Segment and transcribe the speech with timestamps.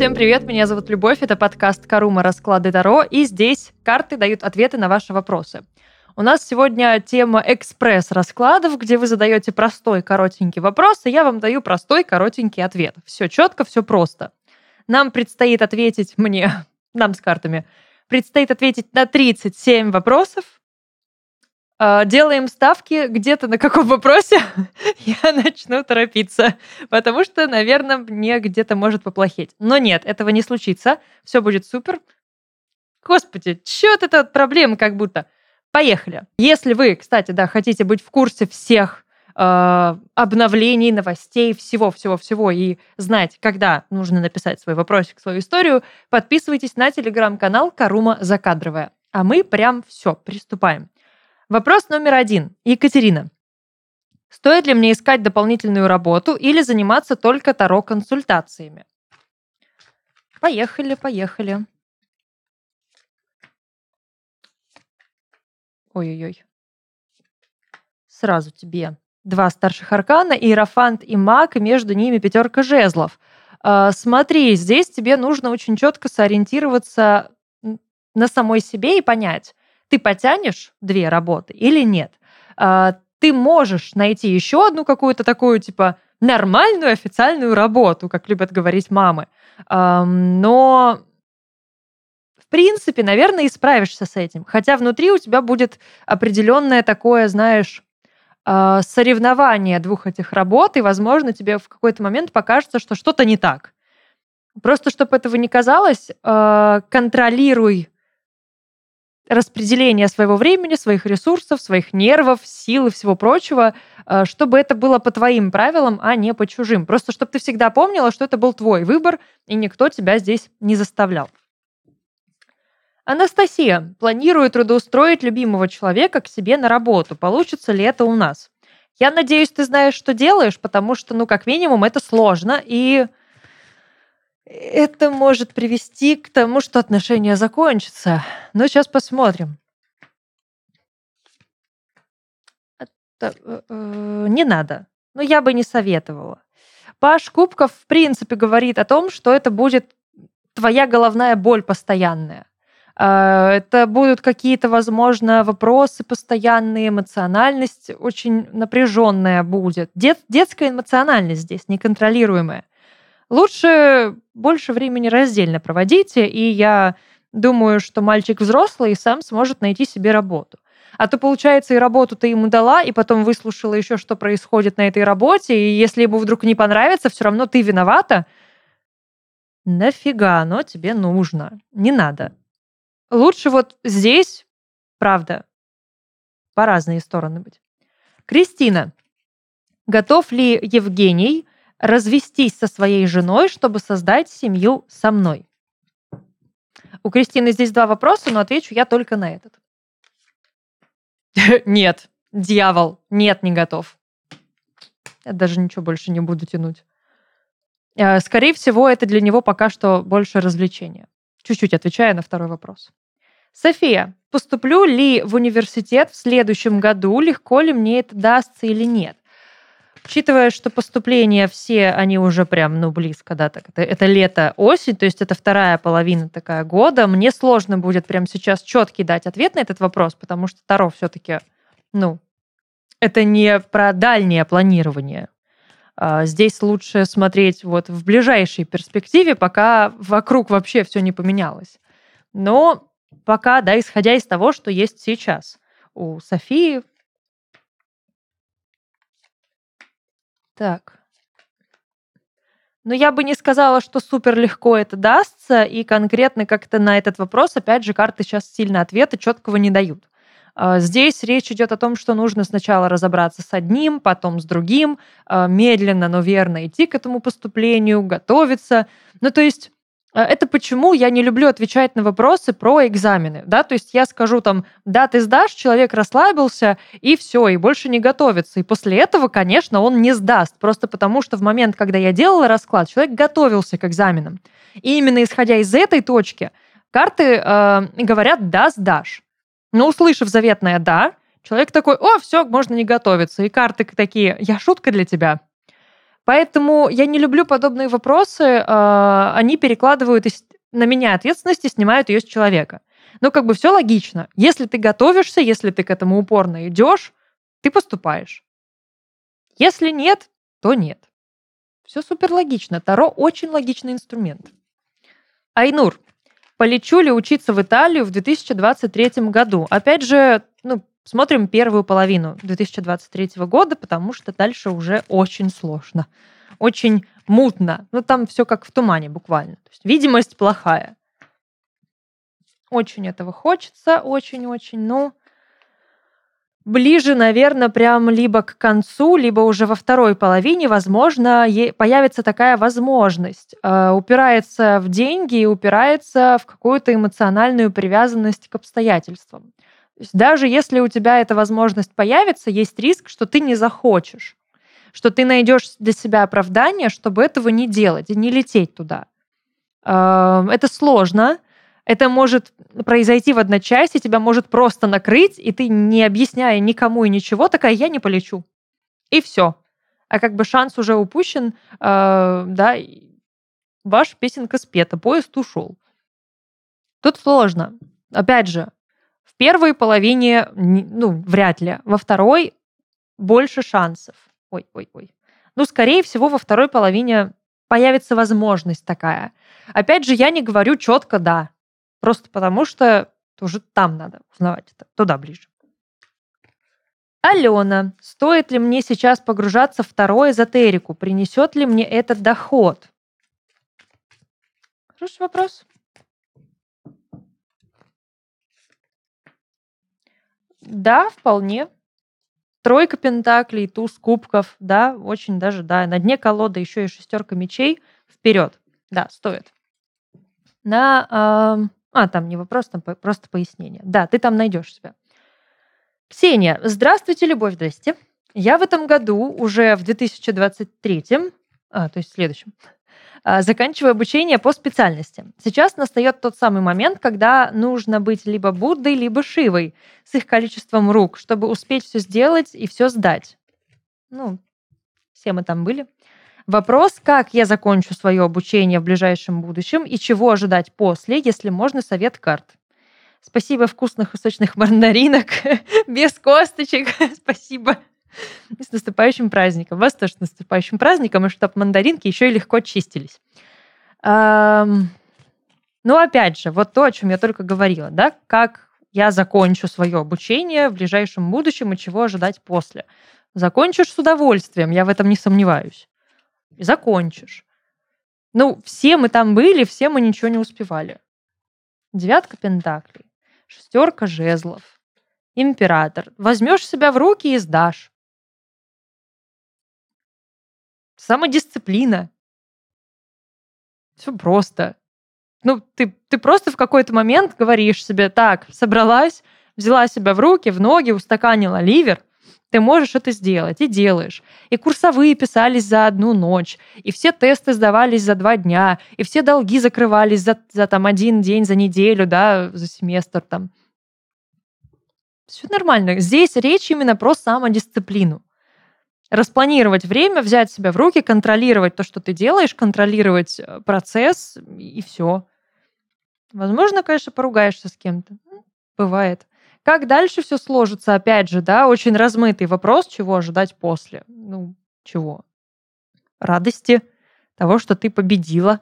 [0.00, 4.78] Всем привет, меня зовут Любовь, это подкаст Карума Расклады Таро, и здесь карты дают ответы
[4.78, 5.62] на ваши вопросы.
[6.16, 11.60] У нас сегодня тема экспресс-раскладов, где вы задаете простой, коротенький вопрос, и я вам даю
[11.60, 12.94] простой, коротенький ответ.
[13.04, 14.32] Все четко, все просто.
[14.88, 16.50] Нам предстоит ответить мне,
[16.94, 17.66] нам с картами,
[18.08, 20.59] предстоит ответить на 37 вопросов,
[21.80, 24.42] делаем ставки где-то на каком вопросе,
[24.98, 26.56] я начну торопиться,
[26.90, 29.52] потому что, наверное, мне где-то может поплохеть.
[29.58, 32.00] Но нет, этого не случится, все будет супер.
[33.04, 35.26] Господи, что это проблема как будто?
[35.72, 36.24] Поехали.
[36.38, 39.04] Если вы, кстати, да, хотите быть в курсе всех
[39.36, 46.90] э, обновлений, новостей, всего-всего-всего и знать, когда нужно написать свой вопросик, свою историю, подписывайтесь на
[46.90, 48.92] телеграм-канал Карума Закадровая.
[49.12, 50.90] А мы прям все, приступаем.
[51.50, 52.54] Вопрос номер один.
[52.64, 53.28] Екатерина.
[54.28, 58.86] Стоит ли мне искать дополнительную работу или заниматься только таро-консультациями?
[60.40, 61.66] Поехали, поехали.
[65.92, 66.44] Ой-ой-ой.
[68.06, 73.18] Сразу тебе два старших аркана, Иерофант и Маг, и между ними пятерка жезлов.
[73.58, 77.32] А, смотри, здесь тебе нужно очень четко сориентироваться
[78.14, 79.56] на самой себе и понять,
[79.90, 82.12] ты потянешь две работы или нет.
[82.56, 88.90] А, ты можешь найти еще одну какую-то такую, типа, нормальную официальную работу, как любят говорить
[88.90, 89.26] мамы.
[89.68, 91.00] Но
[92.38, 94.44] в принципе, наверное, и справишься с этим.
[94.44, 97.84] Хотя внутри у тебя будет определенное такое, знаешь,
[98.44, 103.36] а, соревнование двух этих работ, и, возможно, тебе в какой-то момент покажется, что что-то не
[103.36, 103.72] так.
[104.62, 107.90] Просто, чтобы этого не казалось, а, контролируй
[109.30, 114.98] распределение своего времени, своих ресурсов, своих нервов, сил и всего прочего, э, чтобы это было
[114.98, 116.84] по твоим правилам, а не по чужим.
[116.84, 120.74] Просто чтобы ты всегда помнила, что это был твой выбор, и никто тебя здесь не
[120.74, 121.30] заставлял.
[123.04, 123.94] Анастасия.
[124.00, 127.14] Планирую трудоустроить любимого человека к себе на работу.
[127.14, 128.50] Получится ли это у нас?
[128.98, 133.06] Я надеюсь, ты знаешь, что делаешь, потому что, ну, как минимум, это сложно, и
[134.50, 138.24] это может привести к тому, что отношения закончатся.
[138.52, 139.58] Но сейчас посмотрим.
[143.20, 144.86] Э, э, не надо.
[145.14, 146.42] Ну, я бы не советовала.
[146.98, 149.94] Паш Кубков, в принципе, говорит о том, что это будет
[150.54, 152.46] твоя головная боль постоянная.
[152.98, 159.90] Э, это будут какие-то, возможно, вопросы постоянные, эмоциональность очень напряженная будет.
[159.94, 162.64] Дет, детская эмоциональность здесь неконтролируемая.
[163.30, 166.96] Лучше больше времени раздельно проводите, и я
[167.32, 170.58] думаю, что мальчик взрослый и сам сможет найти себе работу.
[170.98, 174.88] А то, получается, и работу ты ему дала, и потом выслушала еще, что происходит на
[174.88, 178.26] этой работе, и если ему вдруг не понравится, все равно ты виновата.
[179.64, 181.60] Нафига оно тебе нужно?
[181.70, 182.34] Не надо.
[183.12, 184.44] Лучше вот здесь,
[184.98, 185.44] правда,
[186.54, 187.62] по разные стороны быть.
[188.26, 188.92] Кристина.
[189.86, 191.46] Готов ли Евгений
[191.80, 195.46] развестись со своей женой, чтобы создать семью со мной?
[197.02, 199.58] У Кристины здесь два вопроса, но отвечу я только на этот.
[201.64, 203.96] Нет, дьявол, нет, не готов.
[205.24, 206.84] Я даже ничего больше не буду тянуть.
[207.96, 211.06] Э, скорее всего, это для него пока что больше развлечения.
[211.42, 212.90] Чуть-чуть отвечая на второй вопрос.
[213.52, 217.20] София, поступлю ли в университет в следующем году?
[217.20, 219.16] Легко ли мне это дастся или нет?
[220.04, 224.96] Учитывая, что поступления все, они уже прям, ну, близко, да, так, это, это лето, осень,
[224.96, 229.54] то есть это вторая половина такая года, мне сложно будет прямо сейчас четкий дать ответ
[229.54, 231.38] на этот вопрос, потому что Таро все-таки,
[231.92, 232.18] ну,
[233.00, 235.28] это не про дальнее планирование.
[235.96, 241.78] А здесь лучше смотреть вот в ближайшей перспективе, пока вокруг вообще все не поменялось.
[242.32, 242.88] Но
[243.24, 245.58] пока, да, исходя из того, что есть сейчас.
[245.94, 246.82] У Софии
[250.60, 250.98] Так.
[252.84, 257.16] Но я бы не сказала, что супер легко это дастся, и конкретно как-то на этот
[257.16, 260.10] вопрос, опять же, карты сейчас сильно ответа четкого не дают.
[260.54, 264.98] А, здесь речь идет о том, что нужно сначала разобраться с одним, потом с другим,
[265.24, 268.86] а, медленно, но верно идти к этому поступлению, готовиться.
[269.22, 269.72] Ну, то есть
[270.12, 274.40] это почему я не люблю отвечать на вопросы про экзамены, да, то есть я скажу
[274.40, 278.60] там, да, ты сдашь, человек расслабился, и все, и больше не готовится.
[278.60, 282.48] И после этого, конечно, он не сдаст, просто потому что в момент, когда я делала
[282.48, 284.40] расклад, человек готовился к экзаменам.
[284.74, 286.50] И именно исходя из этой точки,
[286.90, 289.22] карты э, говорят, да, сдашь.
[289.72, 293.42] Но услышав заветное «да», человек такой, о, все, можно не готовиться.
[293.44, 295.40] И карты такие, я шутка для тебя.
[296.30, 298.44] Поэтому я не люблю подобные вопросы.
[298.44, 300.26] Э, они перекладывают
[300.70, 302.82] на меня ответственность и снимают ее с человека.
[303.20, 304.28] Ну, как бы все логично.
[304.36, 307.12] Если ты готовишься, если ты к этому упорно идешь,
[307.62, 308.44] ты поступаешь.
[309.58, 310.30] Если нет,
[310.60, 311.10] то нет.
[311.84, 312.80] Все супер логично.
[312.80, 314.52] Таро очень логичный инструмент.
[315.54, 315.98] Айнур,
[316.60, 319.66] полечу ли учиться в Италию в 2023 году?
[319.70, 326.06] Опять же, ну, смотрим первую половину 2023 года, потому что дальше уже очень сложно.
[326.58, 327.86] Очень мутно.
[327.92, 329.56] Ну, там все как в тумане буквально.
[329.56, 330.98] То есть видимость плохая.
[332.68, 334.80] Очень этого хочется, очень-очень.
[334.80, 335.14] Ну,
[336.64, 341.46] ближе, наверное, прям либо к концу, либо уже во второй половине, возможно,
[341.76, 343.54] появится такая возможность.
[343.62, 349.52] Э, упирается в деньги и упирается в какую-то эмоциональную привязанность к обстоятельствам.
[349.96, 354.36] То есть даже если у тебя эта возможность появится, есть риск, что ты не захочешь
[354.92, 359.06] что ты найдешь для себя оправдание, чтобы этого не делать и не лететь туда.
[359.84, 361.38] Эм, это сложно,
[361.90, 362.52] это может
[362.86, 367.72] произойти в одночасье, тебя может просто накрыть, и ты, не объясняя никому и ничего, такая,
[367.72, 368.44] я не полечу.
[369.10, 369.56] И все.
[370.08, 372.76] А как бы шанс уже упущен, э, да,
[373.82, 375.76] ваша песенка спета, поезд ушел.
[377.00, 377.76] Тут сложно.
[378.14, 378.68] Опять же,
[379.24, 381.80] в первой половине, ну, вряд ли.
[381.84, 382.54] Во второй
[383.18, 384.14] больше шансов.
[384.52, 385.12] Ой, ой, ой.
[385.56, 387.32] Ну, скорее всего, во второй половине
[387.66, 389.32] появится возможность такая.
[389.74, 391.50] Опять же, я не говорю четко «да»,
[392.00, 395.48] просто потому что тоже там надо узнавать это, туда ближе.
[397.22, 400.94] Алена, стоит ли мне сейчас погружаться в вторую эзотерику?
[400.94, 402.88] Принесет ли мне этот доход?
[404.88, 405.66] Хороший вопрос.
[410.60, 411.68] Да, вполне.
[412.62, 417.80] Тройка пентаклей, туз кубков, да, очень даже, да, на дне колоды еще и шестерка мечей,
[418.06, 418.60] вперед,
[418.90, 419.52] да, стоит.
[420.62, 423.82] На, э, а, там не вопрос, там просто пояснение.
[423.84, 424.94] Да, ты там найдешь себя.
[426.08, 427.94] Ксения, здравствуйте, Любовь, здрасте.
[428.34, 431.04] Я в этом году, уже в 2023,
[431.70, 432.52] а, то есть в следующем,
[433.22, 435.24] а, заканчиваю обучение по специальности.
[435.42, 440.90] Сейчас настает тот самый момент, когда нужно быть либо Буддой, либо Шивой с их количеством
[440.90, 443.36] рук, чтобы успеть все сделать и все сдать.
[444.10, 444.38] Ну,
[445.12, 445.86] все мы там были.
[446.50, 451.80] Вопрос, как я закончу свое обучение в ближайшем будущем и чего ожидать после, если можно
[451.80, 452.44] совет карт.
[453.20, 455.28] Спасибо вкусных и сочных мандаринок
[455.86, 456.88] без косточек.
[457.14, 457.78] Спасибо.
[458.58, 459.78] с наступающим праздником.
[459.78, 463.20] Вас тоже с наступающим праздником, и чтобы мандаринки еще и легко чистились.
[464.02, 464.88] Ну,
[465.84, 470.68] опять же, вот то, о чем я только говорила, да, как я закончу свое обучение
[470.68, 472.86] в ближайшем будущем и чего ожидать после.
[473.36, 475.86] Закончишь с удовольствием, я в этом не сомневаюсь.
[476.58, 477.44] Закончишь.
[478.32, 481.00] Ну, все мы там были, все мы ничего не успевали.
[481.92, 483.10] Девятка пентаклей,
[483.46, 484.80] шестерка жезлов,
[485.34, 486.12] император.
[486.16, 487.92] Возьмешь себя в руки и сдашь.
[490.96, 492.10] Самодисциплина.
[493.96, 494.76] Все просто.
[495.42, 499.24] Ну, ты, ты просто в какой-то момент говоришь себе, так, собралась,
[499.56, 502.04] взяла себя в руки, в ноги, устаканила ливер,
[502.50, 504.22] ты можешь это сделать и делаешь.
[504.50, 509.22] И курсовые писались за одну ночь, и все тесты сдавались за два дня, и все
[509.22, 513.50] долги закрывались за, за там один день, за неделю, да, за семестр там.
[515.26, 516.00] Все нормально.
[516.00, 518.22] Здесь речь именно про самодисциплину
[519.10, 524.82] распланировать время, взять себя в руки, контролировать то, что ты делаешь, контролировать э, процесс, и
[524.82, 525.26] все.
[526.32, 528.14] Возможно, конечно, поругаешься с кем-то.
[528.78, 529.26] Бывает.
[529.62, 534.04] Как дальше все сложится, опять же, да, очень размытый вопрос, чего ожидать после.
[534.06, 535.24] Ну, чего?
[536.18, 536.82] Радости
[537.34, 538.60] того, что ты победила.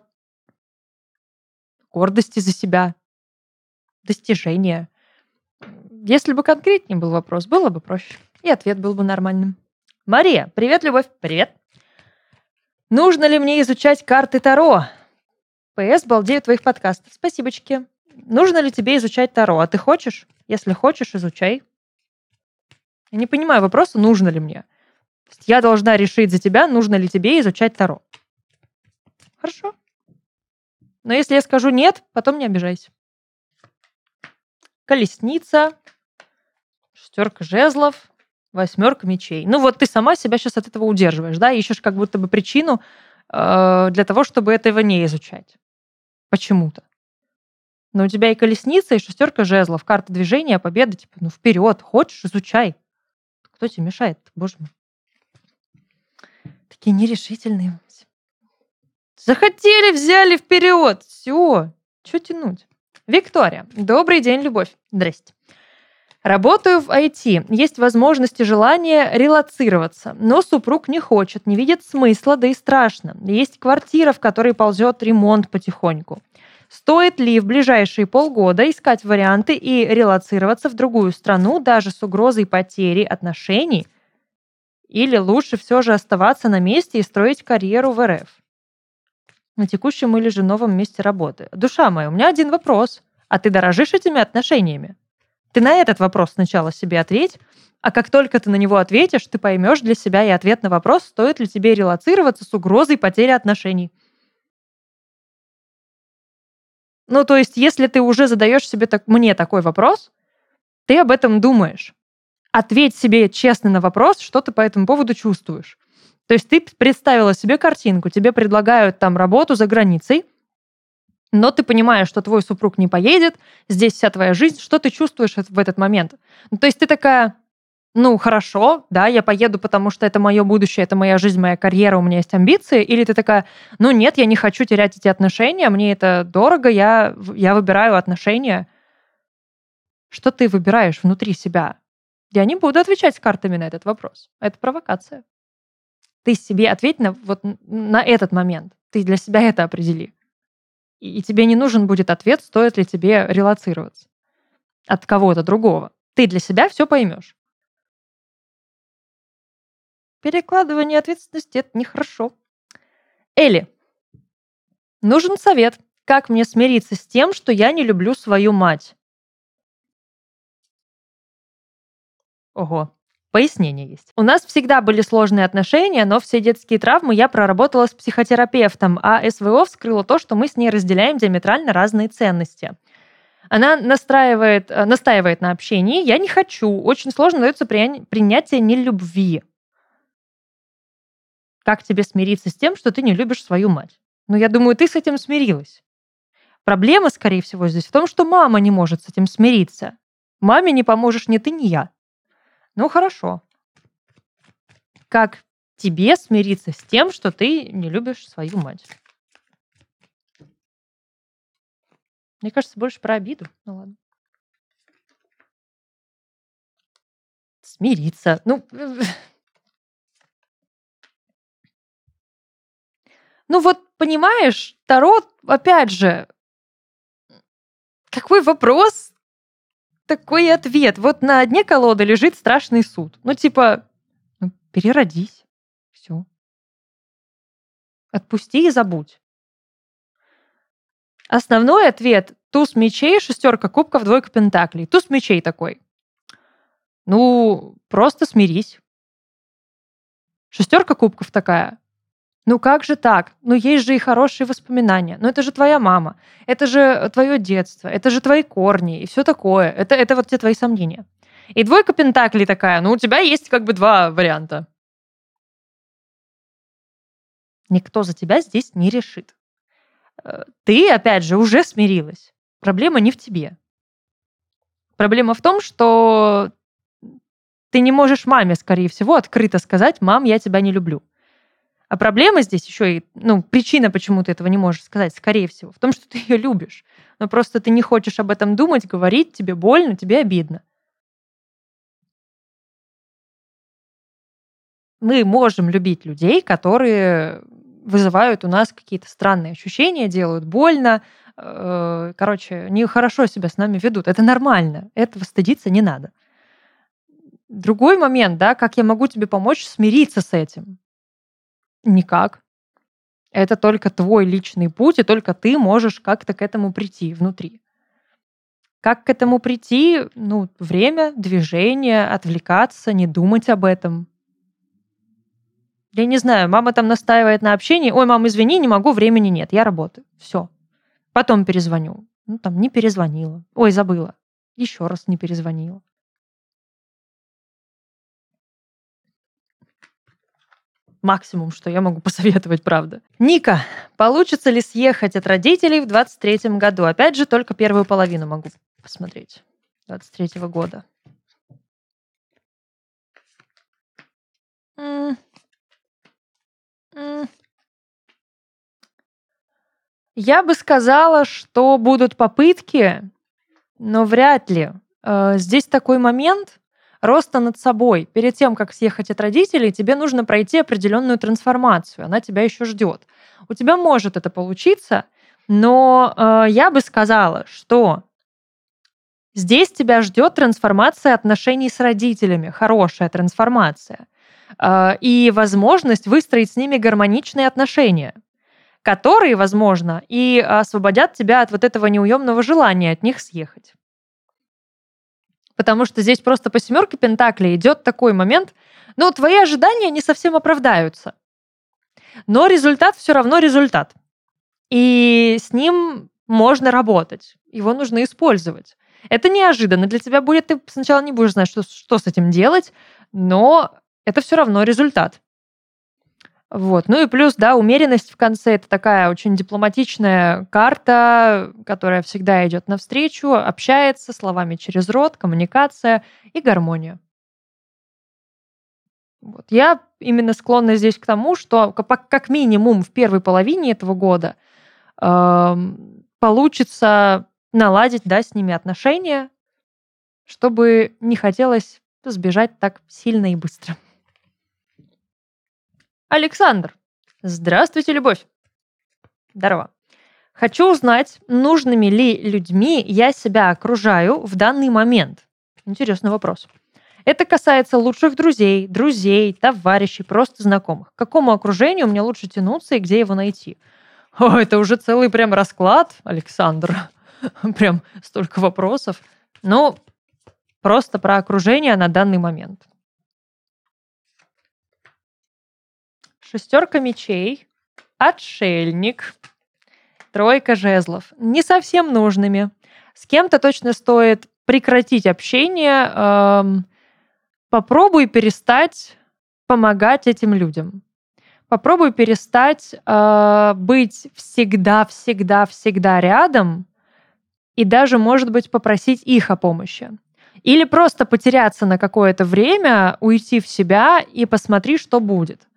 [1.93, 2.95] Гордости за себя.
[4.03, 4.89] Достижения.
[5.91, 8.19] Если бы конкретнее был вопрос, было бы проще.
[8.43, 9.57] И ответ был бы нормальным.
[10.07, 11.55] Мария, привет, Любовь, привет.
[12.91, 14.85] Нужно ли мне изучать карты Таро?
[15.75, 17.13] ПС, балдею твоих подкастов.
[17.13, 17.85] Спасибочки.
[18.27, 19.59] Нужно ли тебе изучать Таро?
[19.59, 20.27] А ты хочешь?
[20.47, 21.63] Если хочешь, изучай.
[23.11, 24.65] Я не понимаю вопроса, нужно ли мне.
[25.47, 28.03] Я должна решить за тебя, нужно ли тебе изучать Таро.
[29.37, 29.75] Хорошо.
[31.05, 32.91] Но если я скажу нет, потом не обижайся.
[34.85, 35.73] Колесница,
[36.93, 38.11] шестерка жезлов,
[38.53, 39.45] Восьмерка мечей.
[39.47, 42.81] Ну вот ты сама себя сейчас от этого удерживаешь, да, ищешь как будто бы причину
[43.31, 45.59] э, для того, чтобы этого не изучать.
[46.31, 46.83] Почему-то.
[47.93, 52.25] Но у тебя и колесница, и шестерка жезлов, карта движения, победа, типа, ну вперед, хочешь,
[52.25, 52.75] изучай.
[53.43, 54.69] Кто тебе мешает, боже мой.
[56.69, 57.79] Такие нерешительные.
[59.17, 61.03] Захотели, взяли вперед.
[61.03, 61.73] Все.
[62.05, 62.67] Что тянуть?
[63.07, 63.67] Виктория.
[63.73, 64.69] Добрый день, Любовь.
[64.93, 65.35] Здрасте.
[66.23, 67.47] Работаю в IT.
[67.49, 70.17] Есть возможность и желание релацироваться.
[70.19, 73.17] Но супруг не хочет, не видит смысла, да и страшно.
[73.25, 76.21] Есть квартира, в которой ползет ремонт потихоньку.
[76.69, 82.47] Стоит ли в ближайшие полгода искать варианты и релацироваться в другую страну даже с угрозой
[82.47, 83.87] потери отношений?
[84.87, 88.29] Или лучше все же оставаться на месте и строить карьеру в РФ?
[89.57, 91.49] На текущем или же новом месте работы.
[91.53, 93.03] Душа моя, у меня один вопрос.
[93.29, 94.97] А ты дорожишь этими отношениями?
[95.53, 97.39] Ты на этот вопрос сначала себе ответь,
[97.81, 101.05] а как только ты на него ответишь, ты поймешь для себя и ответ на вопрос,
[101.05, 103.93] стоит ли тебе релацироваться с угрозой потери отношений.
[107.09, 110.11] Ну, то есть, если ты уже задаешь себе так, мне такой вопрос,
[110.87, 111.95] ты об этом думаешь.
[112.53, 115.79] Ответь себе честно на вопрос, что ты по этому поводу чувствуешь.
[116.27, 120.25] То есть ты представила себе картинку, тебе предлагают там работу за границей,
[121.33, 123.37] но ты понимаешь, что твой супруг не поедет,
[123.69, 126.15] здесь вся твоя жизнь, что ты чувствуешь в этот момент?
[126.51, 127.35] Ну, то есть ты такая,
[127.99, 131.99] ну, хорошо, да, я поеду, потому что это мое будущее, это моя жизнь, моя карьера,
[131.99, 133.45] у меня есть амбиции, или ты такая,
[133.81, 138.69] ну, нет, я не хочу терять эти отношения, мне это дорого, я, я выбираю отношения.
[140.11, 141.79] Что ты выбираешь внутри себя?
[142.31, 144.31] Я не буду отвечать картами на этот вопрос.
[144.41, 145.25] Это провокация.
[146.23, 148.75] Ты себе ответь на, вот, на этот момент.
[148.91, 150.15] Ты для себя это определи.
[151.01, 154.07] И, и тебе не нужен будет ответ, стоит ли тебе релацироваться
[154.87, 155.91] от кого-то другого.
[156.15, 157.35] Ты для себя все поймешь.
[160.21, 162.33] Перекладывание ответственности– это нехорошо.
[163.37, 163.69] Элли,
[165.01, 165.79] нужен совет.
[166.05, 168.97] Как мне смириться с тем, что я не люблю свою мать?
[172.55, 172.99] Ого,
[173.31, 174.11] Пояснение есть.
[174.17, 179.21] У нас всегда были сложные отношения, но все детские травмы я проработала с психотерапевтом, а
[179.31, 182.73] СВО вскрыло то, что мы с ней разделяем диаметрально разные ценности.
[183.51, 186.05] Она настраивает, э, настаивает на общении.
[186.05, 186.71] Я не хочу.
[186.81, 189.43] Очень сложно дается принятие нелюбви.
[191.69, 194.01] Как тебе смириться с тем, что ты не любишь свою мать?
[194.27, 195.85] Ну, я думаю, ты с этим смирилась.
[196.65, 199.99] Проблема, скорее всего, здесь в том, что мама не может с этим смириться.
[200.41, 201.91] Маме не поможешь ни ты, ни я.
[202.75, 203.43] Ну, хорошо.
[205.09, 205.45] Как
[205.77, 208.87] тебе смириться с тем, что ты не любишь свою мать?
[212.41, 213.45] Мне кажется, больше про обиду.
[213.67, 213.95] Ну ладно.
[217.61, 218.41] Смириться.
[218.47, 218.67] Ну,
[223.49, 226.29] Ну вот, понимаешь, Таро, опять же,
[228.11, 229.13] какой вопрос,
[230.07, 230.99] такой ответ.
[230.99, 233.19] Вот на дне колоды лежит страшный суд.
[233.23, 233.89] Ну, типа,
[234.41, 235.45] ну, переродись.
[235.93, 236.25] Все.
[238.11, 239.21] Отпусти и забудь.
[241.29, 244.87] Основной ответ– туз мечей, шестерка кубков, двойка пентаклей.
[244.87, 245.83] Туз мечей такой.
[247.05, 248.81] Ну, просто смирись.
[250.49, 251.79] Шестерка кубков такая.
[252.49, 253.33] Ну как же так?
[253.43, 255.19] Ну есть же и хорошие воспоминания.
[255.21, 259.23] Ну это же твоя мама, это же твое детство, это же твои корни и все
[259.23, 259.71] такое.
[259.71, 261.05] Это, это вот те твои сомнения.
[261.49, 264.67] И двойка пентаклей такая, ну у тебя есть как бы два варианта.
[267.69, 269.37] Никто за тебя здесь не решит.
[270.25, 272.33] Э, ты, опять же, уже смирилась.
[272.61, 273.59] Проблема не в тебе.
[274.97, 276.53] Проблема в том, что
[277.69, 281.03] ты не можешь маме, скорее всего, открыто сказать, мам, я тебя не люблю.
[281.89, 285.73] А проблема здесь еще и, ну, причина, почему ты этого не можешь сказать, скорее всего,
[285.73, 286.85] в том, что ты ее любишь.
[287.19, 290.63] Но просто ты не хочешь об этом думать, говорить, тебе больно, тебе обидно.
[295.01, 297.43] Мы можем любить людей, которые
[297.85, 301.03] вызывают у нас какие-то странные ощущения, делают больно,
[301.37, 304.09] э, короче, нехорошо себя с нами ведут.
[304.09, 306.11] Это нормально, этого стыдиться не надо.
[307.49, 310.79] Другой момент, да, как я могу тебе помочь смириться с этим.
[311.85, 312.43] Никак.
[313.31, 317.61] Это только твой личный путь, и только ты можешь как-то к этому прийти внутри.
[318.81, 320.03] Как к этому прийти?
[320.15, 324.07] Ну, время, движение, отвлекаться, не думать об этом.
[325.93, 327.91] Я не знаю, мама там настаивает на общении.
[327.91, 330.05] Ой, мам, извини, не могу, времени нет, я работаю.
[330.17, 330.49] Все.
[331.13, 332.07] Потом перезвоню.
[332.27, 333.43] Ну, там, не перезвонила.
[333.55, 334.15] Ой, забыла.
[334.55, 335.83] Еще раз не перезвонила.
[341.09, 343.01] максимум, что я могу посоветовать, правда.
[343.19, 343.65] Ника,
[343.97, 346.85] получится ли съехать от родителей в 23-м году?
[346.85, 348.51] Опять же, только первую половину могу
[348.83, 349.43] посмотреть
[349.91, 350.85] 23-го года.
[360.21, 363.09] Я бы сказала, что будут попытки,
[363.79, 364.73] но вряд ли.
[365.05, 366.58] Э, здесь такой момент,
[367.01, 368.09] роста над собой.
[368.13, 372.05] Перед тем, как съехать от родителей, тебе нужно пройти определенную трансформацию.
[372.05, 373.03] Она тебя еще ждет.
[373.49, 375.05] У тебя может это получиться,
[375.47, 378.03] но э, я бы сказала, что
[379.35, 384.07] здесь тебя ждет трансформация отношений с родителями, хорошая трансформация.
[384.61, 388.15] Э, и возможность выстроить с ними гармоничные отношения
[388.83, 393.75] которые, возможно, и освободят тебя от вот этого неуемного желания от них съехать.
[395.59, 398.55] Потому что здесь просто по семерке Пентаклей идет такой момент,
[398.97, 401.15] ну, твои ожидания не совсем оправдаются.
[402.29, 403.93] Но результат все равно результат.
[404.71, 407.35] И с ним можно работать.
[407.51, 408.77] Его нужно использовать.
[409.11, 410.47] Это неожиданно для тебя будет.
[410.47, 412.73] Ты сначала не будешь знать, что, что с этим делать,
[413.13, 413.75] но
[414.07, 415.21] это все равно результат.
[416.51, 416.89] Вот.
[416.89, 422.69] Ну и плюс, да, умеренность в конце это такая очень дипломатичная карта, которая всегда идет
[422.69, 426.99] навстречу, общается словами через рот, коммуникация и гармония.
[429.21, 429.47] Вот.
[429.51, 434.37] Я именно склонна здесь к тому, что как минимум в первой половине этого года
[435.01, 435.57] э,
[436.19, 439.29] получится наладить да, с ними отношения,
[440.25, 443.77] чтобы не хотелось сбежать так сильно и быстро.
[446.09, 446.75] Александр.
[447.23, 448.27] Здравствуйте, Любовь.
[449.35, 449.71] Здорово.
[450.33, 455.29] Хочу узнать, нужными ли людьми я себя окружаю в данный момент.
[455.67, 456.49] Интересный вопрос.
[457.05, 460.93] Это касается лучших друзей, друзей, товарищей, просто знакомых.
[460.95, 463.59] К какому окружению мне лучше тянуться и где его найти?
[464.19, 466.89] О, это уже целый прям расклад, Александр.
[467.57, 469.03] Прям столько вопросов.
[469.43, 469.77] Ну,
[470.63, 472.63] просто про окружение на данный момент.
[476.31, 477.49] Шестерка мечей,
[477.97, 479.15] отшельник,
[480.13, 481.15] тройка жезлов.
[481.17, 482.51] Не совсем нужными.
[482.93, 485.91] С кем-то точно стоит прекратить общение.
[485.91, 486.67] Эм,
[487.49, 488.99] попробуй перестать
[489.47, 490.83] помогать этим людям.
[491.49, 496.67] Попробуй перестать э, быть всегда, всегда, всегда рядом
[497.57, 499.93] и даже, может быть, попросить их о помощи.
[500.43, 505.48] Или просто потеряться на какое-то время, уйти в себя и посмотри, что будет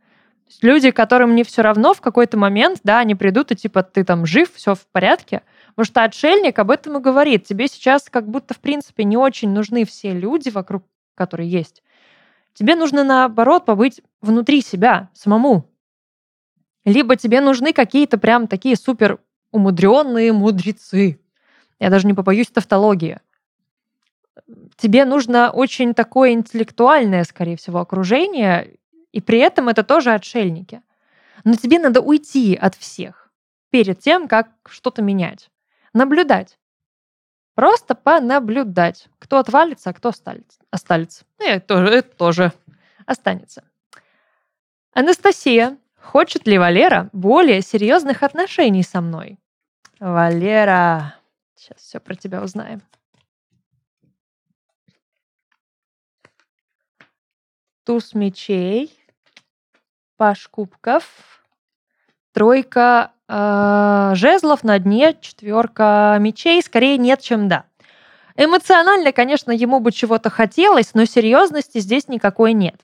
[0.62, 4.26] люди, которым не все равно, в какой-то момент, да, они придут и типа, ты там
[4.26, 5.42] жив, все в порядке.
[5.70, 7.46] Потому что отшельник об этом и говорит.
[7.46, 10.84] Тебе сейчас как будто, в принципе, не очень нужны все люди вокруг,
[11.16, 11.84] которые есть.
[12.54, 15.70] Тебе нужно, наоборот, побыть внутри себя, самому.
[16.84, 19.20] Либо тебе нужны какие-то прям такие супер
[19.52, 21.20] умудренные мудрецы.
[21.80, 23.20] Я даже не побоюсь тавтологии.
[24.76, 28.76] Тебе нужно очень такое интеллектуальное, скорее всего, окружение,
[29.12, 30.82] и при этом это тоже отшельники.
[31.44, 33.32] Но тебе надо уйти от всех
[33.70, 35.50] перед тем, как что-то менять.
[35.94, 36.58] Наблюдать.
[37.56, 41.26] Просто понаблюдать, кто отвалится, а кто останется.
[41.40, 42.54] Ну, это тоже, это тоже
[43.06, 43.64] останется.
[44.94, 49.38] Анастасия, хочет ли Валера более серьезных отношений со мной?
[50.00, 51.16] Валера,
[51.56, 52.82] сейчас все про тебя узнаем.
[57.84, 59.01] Туз мечей,
[60.22, 61.04] паш кубков,
[62.32, 67.64] тройка э, жезлов на дне, четверка мечей, скорее нет, чем да.
[68.36, 72.76] Эмоционально, конечно, ему бы чего-то хотелось, но серьезности здесь никакой нет.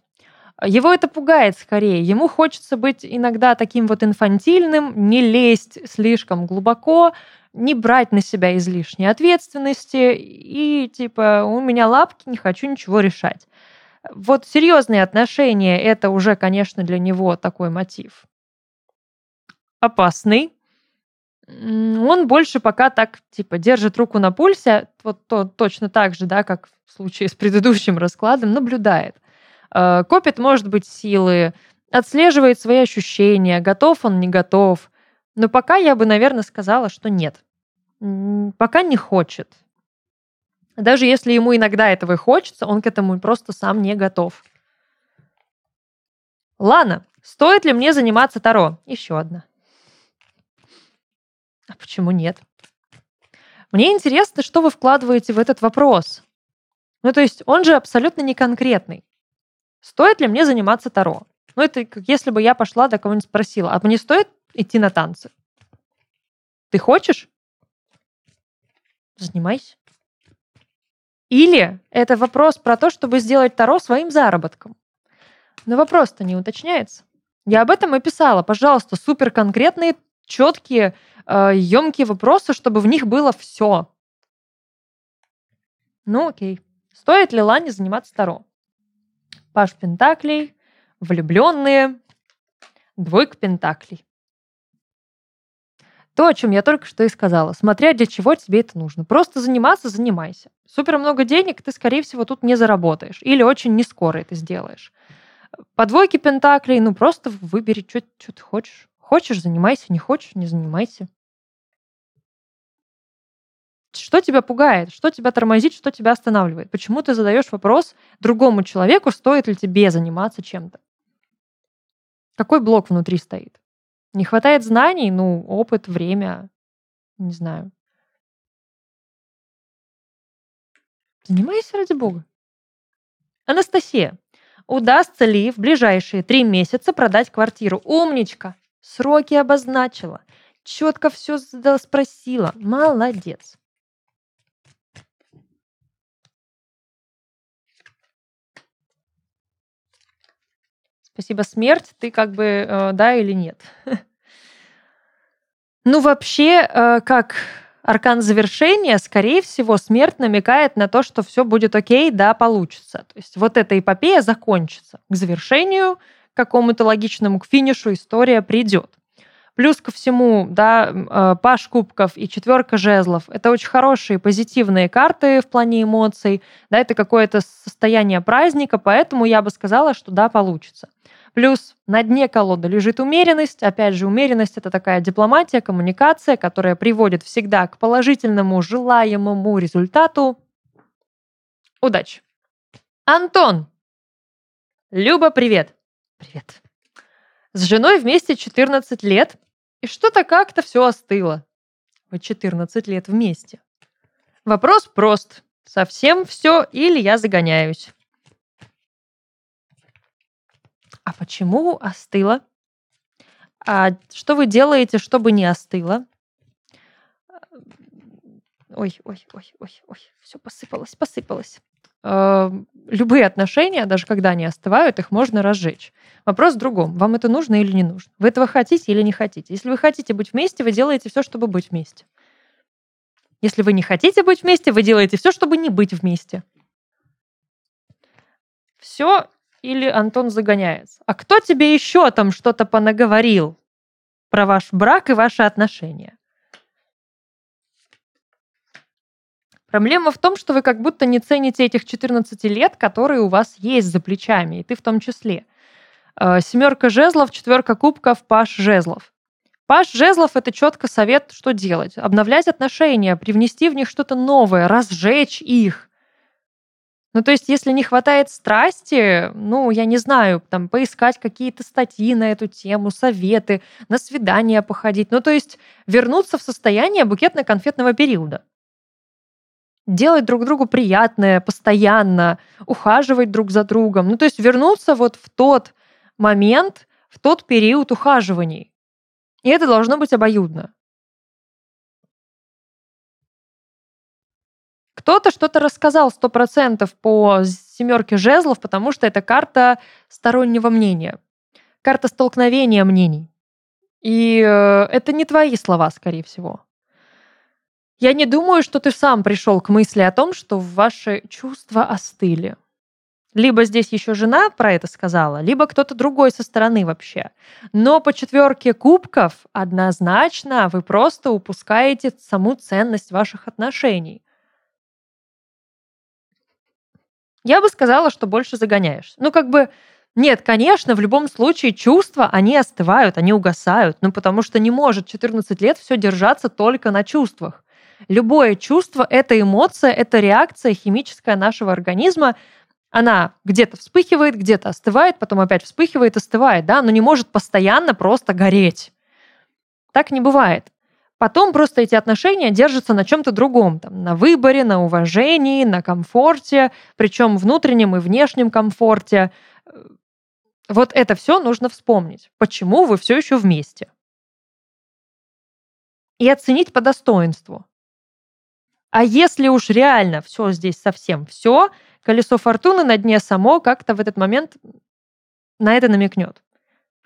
[0.65, 2.01] Его это пугает скорее.
[2.01, 7.13] Ему хочется быть иногда таким вот инфантильным, не лезть слишком глубоко,
[7.53, 13.47] не брать на себя излишней ответственности и типа у меня лапки, не хочу ничего решать.
[14.13, 18.25] Вот серьезные отношения это уже, конечно, для него такой мотив.
[19.79, 20.53] Опасный.
[21.47, 26.43] Он больше пока так, типа, держит руку на пульсе, вот то, точно так же, да,
[26.43, 29.15] как в случае с предыдущим раскладом, наблюдает.
[29.73, 31.53] Э, копит, может быть, силы,
[31.91, 34.91] отслеживает свои ощущения, готов он, не готов.
[35.35, 37.43] Но пока я бы, наверное, сказала, что нет.
[38.57, 39.53] Пока не хочет.
[40.77, 44.43] Даже если ему иногда этого и хочется, он к этому просто сам не готов.
[46.59, 48.79] Лана, стоит ли мне заниматься Таро?
[48.85, 49.43] Еще одна.
[51.67, 52.39] А почему нет?
[53.71, 56.23] Мне интересно, что вы вкладываете в этот вопрос.
[57.03, 59.03] Ну, то есть он же абсолютно не конкретный.
[59.81, 61.23] Стоит ли мне заниматься Таро?
[61.55, 64.91] Ну, это как если бы я пошла до кого-нибудь спросила, а мне стоит идти на
[64.91, 65.31] танцы?
[66.69, 67.29] Ты хочешь?
[69.15, 69.75] Занимайся.
[71.29, 74.75] Или это вопрос про то, чтобы сделать Таро своим заработком.
[75.65, 77.03] Но вопрос-то не уточняется.
[77.45, 78.43] Я об этом и писала.
[78.43, 83.91] Пожалуйста, супер конкретные четкие, э, емкие вопросы, чтобы в них было все.
[86.05, 86.61] Ну, окей.
[86.93, 88.45] Стоит ли Лане заниматься Таро?
[89.53, 90.55] Паш Пентаклей,
[90.99, 91.99] влюбленные,
[92.95, 94.06] двойка Пентаклей.
[96.17, 97.53] То, о чем я только что и сказала.
[97.53, 99.05] Смотря для чего тебе это нужно.
[99.05, 100.49] Просто заниматься, занимайся.
[100.65, 103.19] Супер много денег ты, скорее всего, тут не заработаешь.
[103.21, 104.91] Или очень не скоро это сделаешь.
[105.75, 108.01] По двойке пентаклей, ну просто выбери, что,
[108.33, 108.89] ты хочешь.
[108.97, 111.07] Хочешь, занимайся, не хочешь, не занимайся.
[113.93, 114.91] Что тебя пугает?
[114.91, 115.75] Что тебя тормозит?
[115.75, 116.71] Что тебя останавливает?
[116.71, 120.79] Почему ты задаешь вопрос другому человеку, стоит ли тебе заниматься чем-то?
[122.33, 123.59] Какой блок внутри стоит?
[124.17, 126.49] Не хватает знаний, ну, опыт, время,
[127.19, 127.71] не знаю.
[131.25, 132.25] Занимайся ради бога.
[133.45, 134.17] Анастасия,
[134.65, 137.79] удастся ли в ближайшие три месяца продать квартиру?
[137.85, 138.55] Умничка.
[138.81, 140.21] Сроки обозначила.
[140.63, 142.53] Четко все спросила.
[142.55, 143.55] Молодец.
[151.17, 151.95] Спасибо, смерть.
[151.97, 153.59] Ты как бы э, да или нет?
[155.83, 157.35] Ну, вообще, э, как
[157.81, 163.05] аркан завершения, скорее всего, смерть намекает на то, что все будет окей, да, получится.
[163.11, 164.99] То есть вот эта эпопея закончится.
[165.09, 165.97] К завершению,
[166.35, 168.91] какому-то логичному, к финишу история придет.
[169.57, 175.41] Плюс ко всему, да, э, паш кубков и четверка жезлов– это очень хорошие позитивные карты
[175.41, 180.89] в плане эмоций, да, это какое-то состояние праздника, поэтому я бы сказала, что да, получится.
[181.33, 183.63] Плюс на дне колоды лежит умеренность.
[183.63, 190.37] Опять же, умеренность– это такая дипломатия, коммуникация, которая приводит всегда к положительному, желаемому результату.
[191.81, 192.21] Удачи!
[193.05, 193.65] Антон!
[194.91, 195.73] Люба, привет!
[196.19, 196.61] Привет.
[197.53, 199.35] С женой вместе 14 лет,
[199.81, 201.45] и что-то как-то все остыло.
[202.09, 203.61] Вы 14 лет вместе.
[204.45, 205.43] Вопрос прост.
[205.65, 207.93] Совсем все или я загоняюсь?
[211.03, 212.41] А почему остыло?
[213.65, 216.05] А что вы делаете, чтобы не остыло?
[218.69, 221.59] Ой, ой, ой, ой, ой, все посыпалось, посыпалось.
[222.03, 222.51] Э,
[222.87, 225.93] любые отношения, даже когда они остывают, их можно разжечь.
[226.25, 226.97] Вопрос в другом.
[226.97, 228.11] Вам это нужно или не нужно?
[228.19, 229.53] Вы этого хотите или не хотите?
[229.53, 232.05] Если вы хотите быть вместе, вы делаете все, чтобы быть вместе.
[233.41, 236.43] Если вы не хотите быть вместе, вы делаете все, чтобы не быть вместе.
[238.77, 239.27] Все
[239.61, 241.01] или Антон загоняется.
[241.05, 243.57] А кто тебе еще там что-то понаговорил
[244.29, 246.16] про ваш брак и ваши отношения?
[249.77, 253.53] Проблема в том, что вы как будто не цените этих 14 лет, которые у вас
[253.59, 255.45] есть за плечами, и ты в том числе.
[256.19, 259.13] Э, Семерка жезлов, четверка кубков, паш жезлов.
[259.67, 261.95] Паш жезлов– это четко совет, что делать.
[261.95, 265.91] Обновлять отношения, привнести в них что-то новое, разжечь их.
[267.13, 272.15] Ну, то есть, если не хватает страсти, ну, я не знаю, там, поискать какие-то статьи
[272.15, 275.11] на эту тему, советы, на свидания походить.
[275.11, 278.43] Ну, то есть, вернуться в состояние букетно-конфетного периода
[279.87, 284.09] делать друг другу приятное постоянно, ухаживать друг за другом.
[284.09, 285.73] Ну, то есть вернуться вот в тот
[286.17, 288.73] момент, в тот период ухаживаний.
[289.43, 290.73] И это должно быть обоюдно.
[294.93, 301.19] Кто-то что-то рассказал сто процентов по семерке жезлов, потому что это карта стороннего мнения,
[301.81, 303.31] карта столкновения мнений.
[304.01, 306.66] И э, это не твои слова, скорее всего.
[307.99, 312.55] Я не думаю, что ты сам пришел к мысли о том, что ваши чувства остыли.
[313.33, 317.31] Либо здесь еще жена про это сказала, либо кто-то другой со стороны вообще.
[317.73, 324.23] Но по четверке кубков однозначно вы просто упускаете саму ценность ваших отношений.
[327.43, 329.13] Я бы сказала, что больше загоняешь.
[329.17, 329.69] Ну, как бы,
[330.15, 333.97] нет, конечно, в любом случае чувства, они остывают, они угасают.
[334.01, 337.63] Ну, потому что не может 14 лет все держаться только на чувствах.
[338.07, 342.35] Любое чувство— это эмоция, это реакция химическая нашего организма.
[342.89, 348.33] Она где-то вспыхивает, где-то остывает, потом опять вспыхивает, остывает, да, но не может постоянно просто
[348.33, 348.93] гореть.
[349.91, 350.71] Так не бывает.
[351.17, 356.71] Потом просто эти отношения держатся на чем-то другом, там, на выборе, на уважении, на комфорте,
[356.95, 359.31] причем внутреннем и внешнем комфорте.
[360.69, 362.29] Вот это все нужно вспомнить.
[362.37, 363.91] Почему вы все еще вместе?
[366.19, 367.65] И оценить по достоинству.
[368.89, 371.69] А если уж реально все здесь совсем все,
[372.01, 374.57] колесо фортуны на дне само как-то в этот момент
[375.59, 376.41] на это намекнет.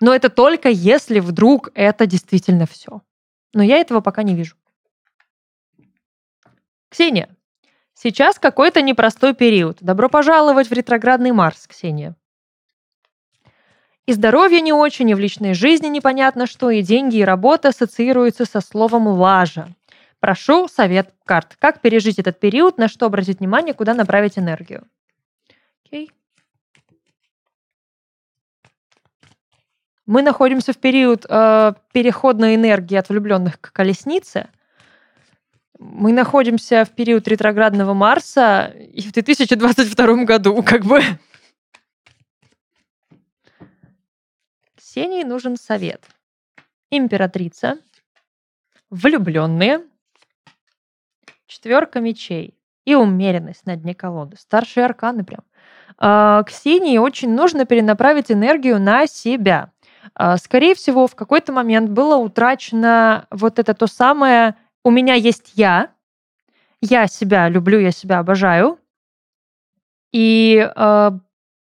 [0.00, 3.02] Но это только если вдруг это действительно все.
[3.54, 4.56] Но я этого пока не вижу.
[6.88, 7.34] Ксения,
[7.94, 9.78] сейчас какой-то непростой период.
[9.80, 12.16] Добро пожаловать в ретроградный Марс, Ксения.
[14.06, 18.44] И здоровье не очень, и в личной жизни непонятно что, и деньги, и работа ассоциируются
[18.44, 19.68] со словом «лажа».
[20.22, 21.56] Прошу совет карт.
[21.58, 24.86] Как пережить этот период, на что обратить внимание, куда направить энергию?
[25.84, 26.12] Окей.
[30.06, 34.48] Мы находимся в период э, переходной энергии от влюбленных к колеснице.
[35.80, 41.02] Мы находимся в период ретроградного Марса и в 2022 году, как бы
[44.76, 46.06] Ксении нужен совет.
[46.90, 47.80] Императрица,
[48.88, 49.80] влюбленные,
[51.52, 54.36] четверка мечей и умеренность на дне колоды.
[54.38, 55.42] Старшие арканы прям.
[55.98, 59.70] А, Ксении очень нужно перенаправить энергию на себя.
[60.14, 65.52] А, скорее всего, в какой-то момент было утрачено вот это то самое «у меня есть
[65.54, 65.90] я»,
[66.80, 68.78] «я себя люблю, я себя обожаю»,
[70.12, 71.10] и э,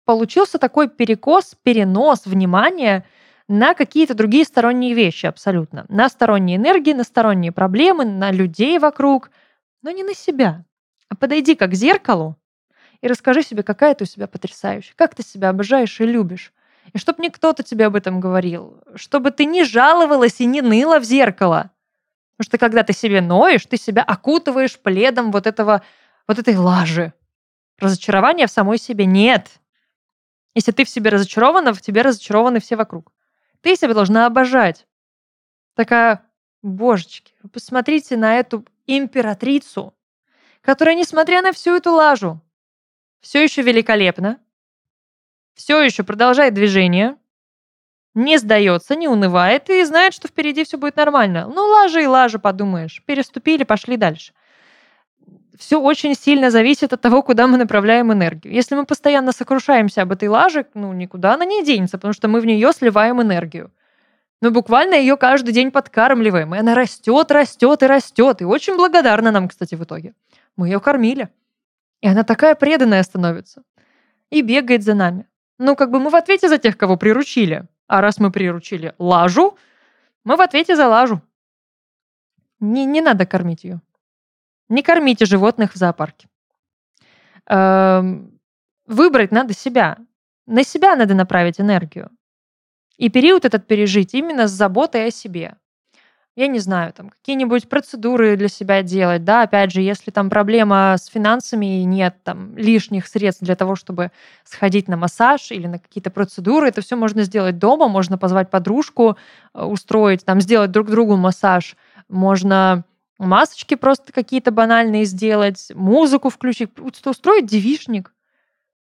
[0.04, 3.04] получился такой перекос, перенос внимания
[3.48, 5.84] на какие-то другие сторонние вещи абсолютно.
[5.88, 9.30] На сторонние энергии, на сторонние проблемы, на людей вокруг,
[9.88, 10.66] но не на себя.
[11.08, 12.36] А подойди как к зеркалу
[13.00, 16.52] и расскажи себе, какая ты у себя потрясающая, как ты себя обожаешь и любишь.
[16.92, 21.00] И чтобы не кто-то тебе об этом говорил, чтобы ты не жаловалась и не ныла
[21.00, 21.70] в зеркало.
[22.36, 25.82] Потому что когда ты себе ноешь, ты себя окутываешь пледом вот этого,
[26.26, 27.14] вот этой лажи.
[27.78, 29.48] Разочарования в самой себе нет.
[30.54, 33.10] Если ты в себе разочарована, в тебе разочарованы все вокруг.
[33.62, 34.86] Ты себя должна обожать.
[35.74, 36.26] Такая,
[36.62, 39.94] божечки, вы посмотрите на эту императрицу,
[40.60, 42.40] которая, несмотря на всю эту лажу,
[43.20, 44.40] все еще великолепна,
[45.54, 47.16] все еще продолжает движение,
[48.14, 51.46] не сдается, не унывает и знает, что впереди все будет нормально.
[51.46, 53.02] Ну, лажа и лажа, подумаешь.
[53.06, 54.32] Переступили, пошли дальше
[55.58, 58.54] все очень сильно зависит от того, куда мы направляем энергию.
[58.54, 62.40] Если мы постоянно сокрушаемся об этой лаже, ну, никуда она не денется, потому что мы
[62.40, 63.72] в нее сливаем энергию.
[64.40, 68.40] Мы буквально ее каждый день подкармливаем, и она растет, растет и растет.
[68.40, 70.14] И очень благодарна нам, кстати, в итоге.
[70.56, 71.28] Мы ее кормили.
[72.00, 73.62] И она такая преданная становится.
[74.30, 75.26] И бегает за нами.
[75.58, 77.66] Ну, как бы мы в ответе за тех, кого приручили.
[77.88, 79.56] А раз мы приручили лажу,
[80.22, 81.20] мы в ответе за лажу.
[82.60, 83.80] Не, не надо кормить ее.
[84.68, 86.28] Не кормите животных в зоопарке.
[87.46, 88.38] Эм,
[88.86, 89.96] выбрать надо себя.
[90.46, 92.10] На себя надо направить энергию.
[92.98, 95.54] И период этот пережить именно с заботой о себе.
[96.34, 100.94] Я не знаю, там какие-нибудь процедуры для себя делать, да, опять же, если там проблема
[100.96, 104.12] с финансами и нет там лишних средств для того, чтобы
[104.44, 109.16] сходить на массаж или на какие-то процедуры, это все можно сделать дома, можно позвать подружку,
[109.52, 111.76] э, устроить, там, сделать друг другу массаж,
[112.08, 112.84] можно
[113.18, 116.70] масочки просто какие-то банальные сделать, музыку включить,
[117.04, 118.12] устроить девишник,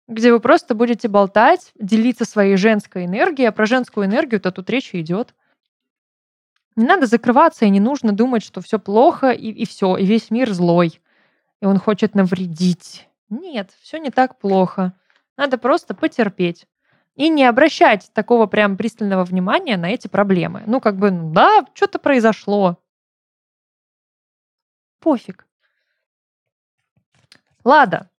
[0.08, 4.94] где вы просто будете болтать, делиться своей женской энергией, а про женскую энергию-то тут речь
[4.94, 5.34] идет.
[6.76, 10.30] Не надо закрываться, и не нужно думать, что все плохо, и, и все, и весь
[10.30, 11.02] мир злой,
[11.62, 13.08] и он хочет навредить.
[13.30, 14.94] Нет, все не так плохо.
[15.38, 16.68] Надо просто потерпеть.
[17.16, 20.64] И не обращать такого прям пристального внимания на эти проблемы.
[20.68, 22.78] Ну, как бы, да, что-то произошло
[25.06, 25.48] пофиг.
[27.64, 28.10] Лада.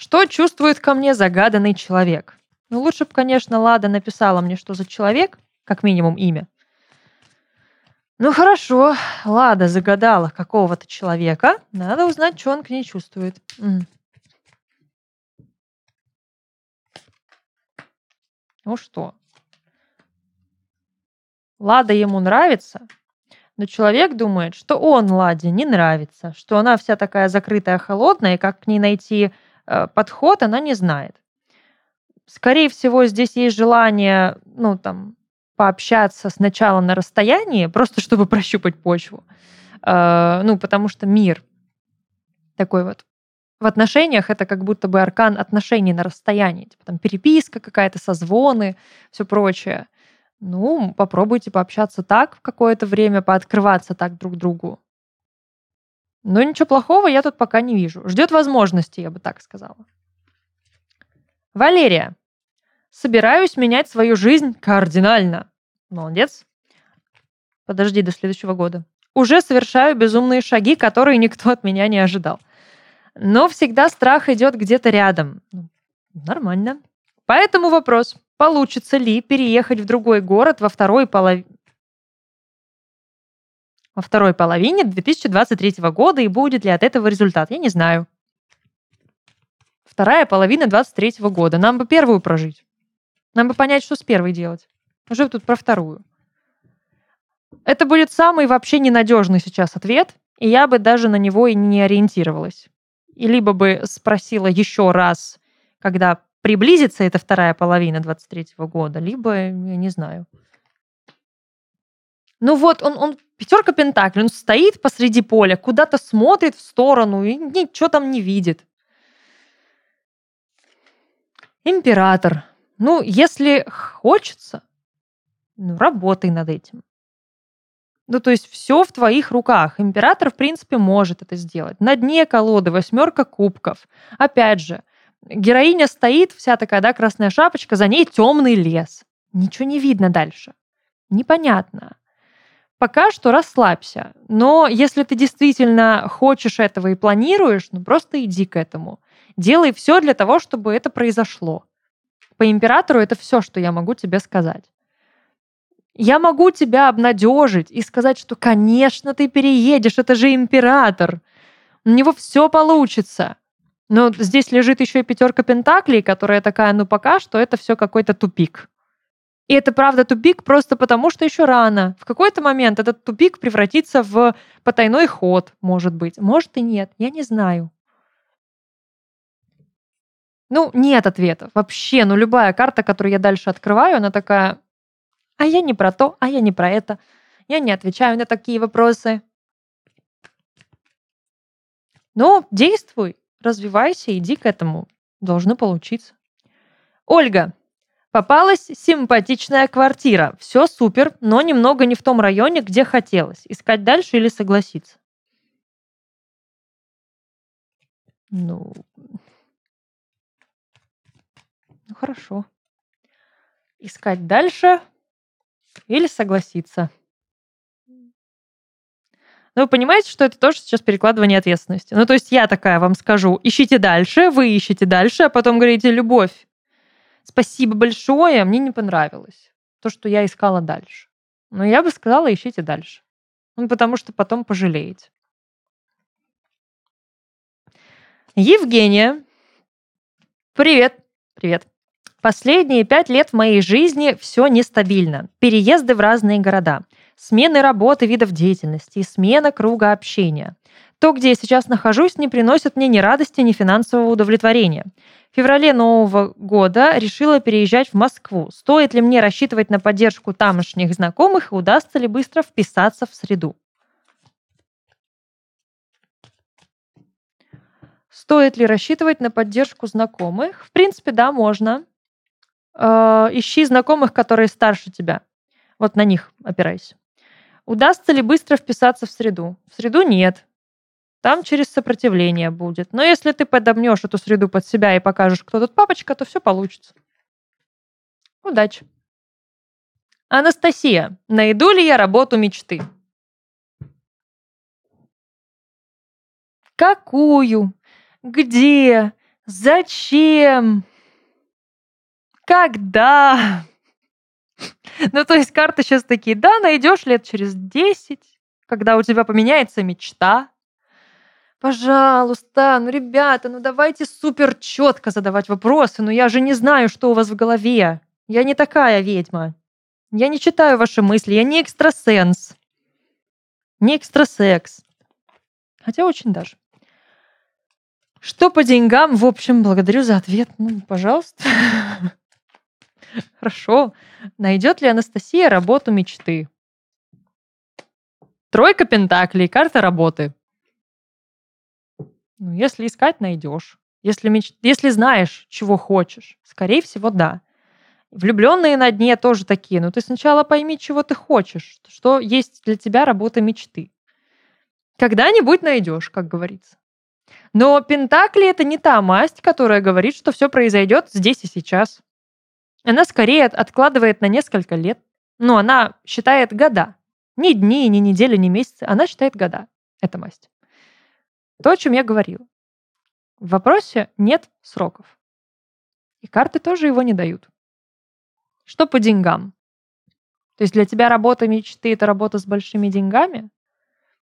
[0.00, 2.38] Что чувствует ко мне загаданный человек?
[2.70, 6.48] Ну, лучше бы, конечно, Лада написала мне, что за человек, как минимум имя.
[8.18, 11.58] Ну, хорошо, Лада загадала какого-то человека.
[11.72, 13.42] Надо узнать, что он к ней чувствует.
[18.64, 19.14] Ну что?
[21.58, 22.88] Лада ему нравится,
[23.58, 28.38] но человек думает, что он Ладе не нравится, что она вся такая закрытая, холодная, и
[28.38, 29.30] как к ней найти
[29.66, 31.16] подход, она не знает.
[32.26, 35.16] Скорее всего, здесь есть желание, ну, там,
[35.56, 39.24] пообщаться сначала на расстоянии, просто чтобы прощупать почву.
[39.82, 41.42] Э, ну, потому что мир
[42.56, 43.04] такой вот
[43.60, 46.64] в отношениях это как будто бы аркан отношений на расстоянии.
[46.64, 48.76] Типа там переписка какая-то, созвоны,
[49.10, 49.86] все прочее.
[50.40, 54.80] Ну, попробуйте пообщаться так в какое-то время, пооткрываться так друг другу.
[56.22, 58.06] Но ничего плохого я тут пока не вижу.
[58.08, 59.76] Ждет возможности, я бы так сказала.
[61.54, 62.14] Валерия.
[62.90, 65.50] Собираюсь менять свою жизнь кардинально.
[65.88, 66.44] Молодец.
[67.66, 68.84] Подожди до следующего года.
[69.14, 72.40] Уже совершаю безумные шаги, которые никто от меня не ожидал.
[73.14, 75.42] Но всегда страх идет где-то рядом.
[75.52, 75.68] Ну,
[76.14, 76.80] нормально.
[77.26, 78.16] Поэтому вопрос.
[78.36, 81.44] Получится ли переехать в другой город во второй половине...
[84.00, 88.06] во второй половине 2023 года и будет ли от этого результат, я не знаю.
[89.84, 91.58] Вторая половина 23 года.
[91.58, 92.64] Нам бы первую прожить.
[93.34, 94.70] Нам бы понять, что с первой делать.
[95.10, 96.00] Уже тут про вторую.
[97.66, 101.82] Это будет самый вообще ненадежный сейчас ответ, и я бы даже на него и не
[101.82, 102.68] ориентировалась.
[103.14, 105.38] И либо бы спросила еще раз,
[105.78, 110.24] когда приблизится эта вторая половина 23 года, либо, я не знаю.
[112.40, 117.36] Ну вот, он, он пятерка пентаклей, он стоит посреди поля, куда-то смотрит в сторону и
[117.36, 118.66] ничего там не видит.
[121.64, 122.44] Император.
[122.76, 124.62] Ну, если хочется,
[125.56, 126.82] ну, работай над этим.
[128.08, 129.80] Ну, то есть все в твоих руках.
[129.80, 131.80] Император, в принципе, может это сделать.
[131.80, 133.88] На дне колоды восьмерка кубков.
[134.18, 134.82] Опять же,
[135.22, 139.04] героиня стоит, вся такая, да, красная шапочка, за ней темный лес.
[139.32, 140.52] Ничего не видно дальше.
[141.08, 141.96] Непонятно.
[142.80, 144.12] Пока что расслабься.
[144.28, 149.00] Но если ты действительно хочешь этого и планируешь, ну просто иди к этому.
[149.36, 151.64] Делай все для того, чтобы это произошло.
[152.38, 154.64] По императору это все, что я могу тебе сказать.
[155.94, 161.20] Я могу тебя обнадежить и сказать, что, конечно, ты переедешь, это же император.
[161.84, 163.36] У него все получится.
[163.90, 168.14] Но здесь лежит еще и пятерка пентаклей, которая такая, ну пока что это все какой-то
[168.14, 168.70] тупик.
[169.50, 171.96] И это правда тупик просто потому, что еще рано.
[171.98, 176.18] В какой-то момент этот тупик превратится в потайной ход, может быть.
[176.18, 177.72] Может и нет, я не знаю.
[180.50, 181.50] Ну, нет ответов.
[181.52, 184.60] Вообще, ну любая карта, которую я дальше открываю, она такая,
[185.36, 187.00] а я не про то, а я не про это.
[187.48, 189.20] Я не отвечаю на такие вопросы.
[192.14, 194.86] Но действуй, развивайся, иди к этому.
[195.20, 196.14] Должно получиться.
[197.04, 197.52] Ольга.
[198.10, 200.36] Попалась симпатичная квартира.
[200.40, 203.42] Все супер, но немного не в том районе, где хотелось.
[203.48, 204.98] Искать дальше или согласиться?
[208.30, 208.72] Ну,
[211.86, 212.44] ну хорошо.
[213.78, 214.80] Искать дальше
[215.86, 216.90] или согласиться.
[219.56, 221.94] Но вы понимаете, что это тоже сейчас перекладывание ответственности.
[221.94, 225.90] Ну, то есть я такая вам скажу, ищите дальше, вы ищете дальше, а потом говорите,
[225.90, 226.46] любовь,
[227.24, 231.08] спасибо большое, мне не понравилось то, что я искала дальше.
[231.50, 233.02] Но я бы сказала, ищите дальше.
[233.56, 235.10] Ну, потому что потом пожалеете.
[238.36, 239.24] Евгения.
[240.54, 240.94] Привет.
[241.34, 241.66] Привет.
[242.22, 245.28] Последние пять лет в моей жизни все нестабильно.
[245.38, 246.84] Переезды в разные города,
[247.16, 250.54] смены работы, видов деятельности, смена круга общения.
[250.98, 254.84] То, где я сейчас нахожусь, не приносит мне ни радости, ни финансового удовлетворения.
[255.32, 258.50] Феврале нового года решила переезжать в Москву.
[258.50, 263.56] Стоит ли мне рассчитывать на поддержку тамошних знакомых и удастся ли быстро вписаться в среду?
[268.08, 270.66] Стоит ли рассчитывать на поддержку знакомых?
[270.66, 271.84] В принципе, да, можно.
[272.74, 275.22] Э, ищи знакомых, которые старше тебя.
[275.78, 276.96] Вот на них опирайся.
[277.66, 279.56] Удастся ли быстро вписаться в среду?
[279.70, 280.44] В среду нет.
[281.20, 282.92] Там через сопротивление будет.
[282.92, 286.40] Но если ты подомнешь эту среду под себя и покажешь, кто тут папочка, то все
[286.40, 286.94] получится.
[288.42, 288.86] Удачи.
[290.28, 292.80] Анастасия, найду ли я работу мечты?
[296.76, 297.74] Какую?
[298.22, 299.12] Где?
[299.46, 300.84] Зачем?
[302.46, 303.64] Когда?
[305.12, 308.20] Ну, то есть карты сейчас такие, да, найдешь лет через 10,
[308.66, 310.50] когда у тебя поменяется мечта.
[311.60, 316.02] Пожалуйста, ну, ребята, ну давайте супер четко задавать вопросы.
[316.02, 318.00] Ну, я же не знаю, что у вас в голове.
[318.28, 319.54] Я не такая ведьма.
[320.10, 322.56] Я не читаю ваши мысли, я не экстрасенс.
[323.78, 324.80] Не экстрасекс.
[325.84, 326.56] Хотя очень даже.
[328.20, 329.16] Что по деньгам?
[329.16, 330.48] В общем, благодарю за ответ.
[330.56, 331.44] Ну, пожалуйста.
[333.38, 333.92] Хорошо.
[334.38, 336.48] Найдет ли Анастасия работу мечты?
[338.50, 340.34] Тройка пентаклей, карта работы.
[342.40, 343.78] Ну, если искать, найдешь.
[344.02, 344.54] Если, меч...
[344.62, 347.42] если знаешь, чего хочешь, скорее всего, да.
[348.10, 349.80] Влюбленные на дне тоже такие.
[349.80, 353.92] Но ты сначала пойми, чего ты хочешь, что есть для тебя работа мечты.
[354.98, 356.78] Когда-нибудь найдешь, как говорится.
[357.52, 362.00] Но Пентакли это не та масть, которая говорит, что все произойдет здесь и сейчас.
[362.84, 364.98] Она скорее откладывает на несколько лет.
[365.38, 366.96] Но она считает года.
[367.36, 368.84] Ни дни, ни недели, ни месяцы.
[368.84, 369.66] Она считает года.
[370.00, 370.50] Это масть.
[371.62, 372.46] То, о чем я говорила.
[373.38, 375.18] В вопросе нет сроков.
[376.20, 377.48] И карты тоже его не дают.
[378.64, 379.52] Что по деньгам?
[380.56, 383.50] То есть для тебя работа мечты– это работа с большими деньгами?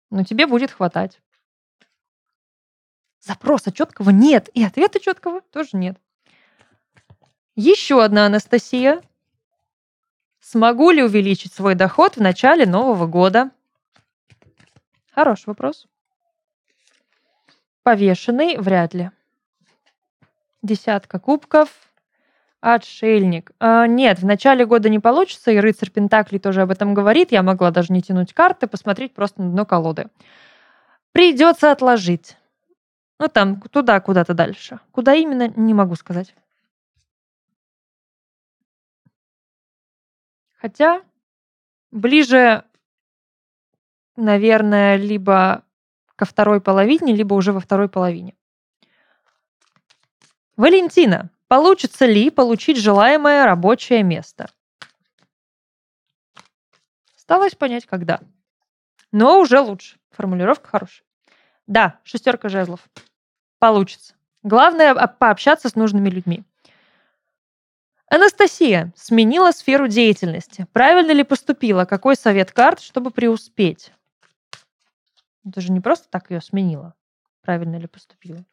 [0.10, 1.20] Но тебе будет хватать.
[3.20, 6.00] Запроса четкого нет, и ответа четкого тоже нет.
[7.56, 9.02] Еще одна Анастасия.
[10.40, 13.52] Смогу ли увеличить свой доход в начале Нового года?
[15.12, 15.88] Хороший вопрос.
[17.88, 19.12] Повешенный вряд ли.
[20.62, 21.70] Десятка кубков.
[22.60, 23.52] Отшельник.
[23.62, 27.32] А, нет, в начале года не получится, и рыцарь Пентаклей тоже об этом говорит.
[27.32, 30.08] Я могла даже не тянуть карты, посмотреть просто на дно колоды.
[31.14, 32.36] Придется отложить.
[33.22, 34.82] Ну, там, туда, куда-то дальше.
[34.92, 36.36] Куда именно, не могу сказать.
[40.58, 41.04] Хотя
[41.92, 42.66] ближе,
[44.18, 45.64] наверное, либо
[46.18, 48.36] ко второй половине, либо уже во второй половине.
[50.58, 54.50] Валентина, получится ли получить желаемое рабочее место?
[57.16, 58.20] Осталось понять, когда.
[59.12, 59.98] Но уже лучше.
[60.12, 61.06] Формулировка хорошая.
[61.68, 62.90] Да, шестерка жезлов.
[63.60, 64.16] Получится.
[64.42, 66.44] Главное пообщаться с нужными людьми.
[68.10, 70.66] Анастасия сменила сферу деятельности.
[70.74, 71.86] Правильно ли поступила?
[71.86, 73.92] Какой совет карт, чтобы преуспеть?
[75.48, 76.94] Это же не просто так ее сменила.
[77.42, 78.44] Правильно ли поступила?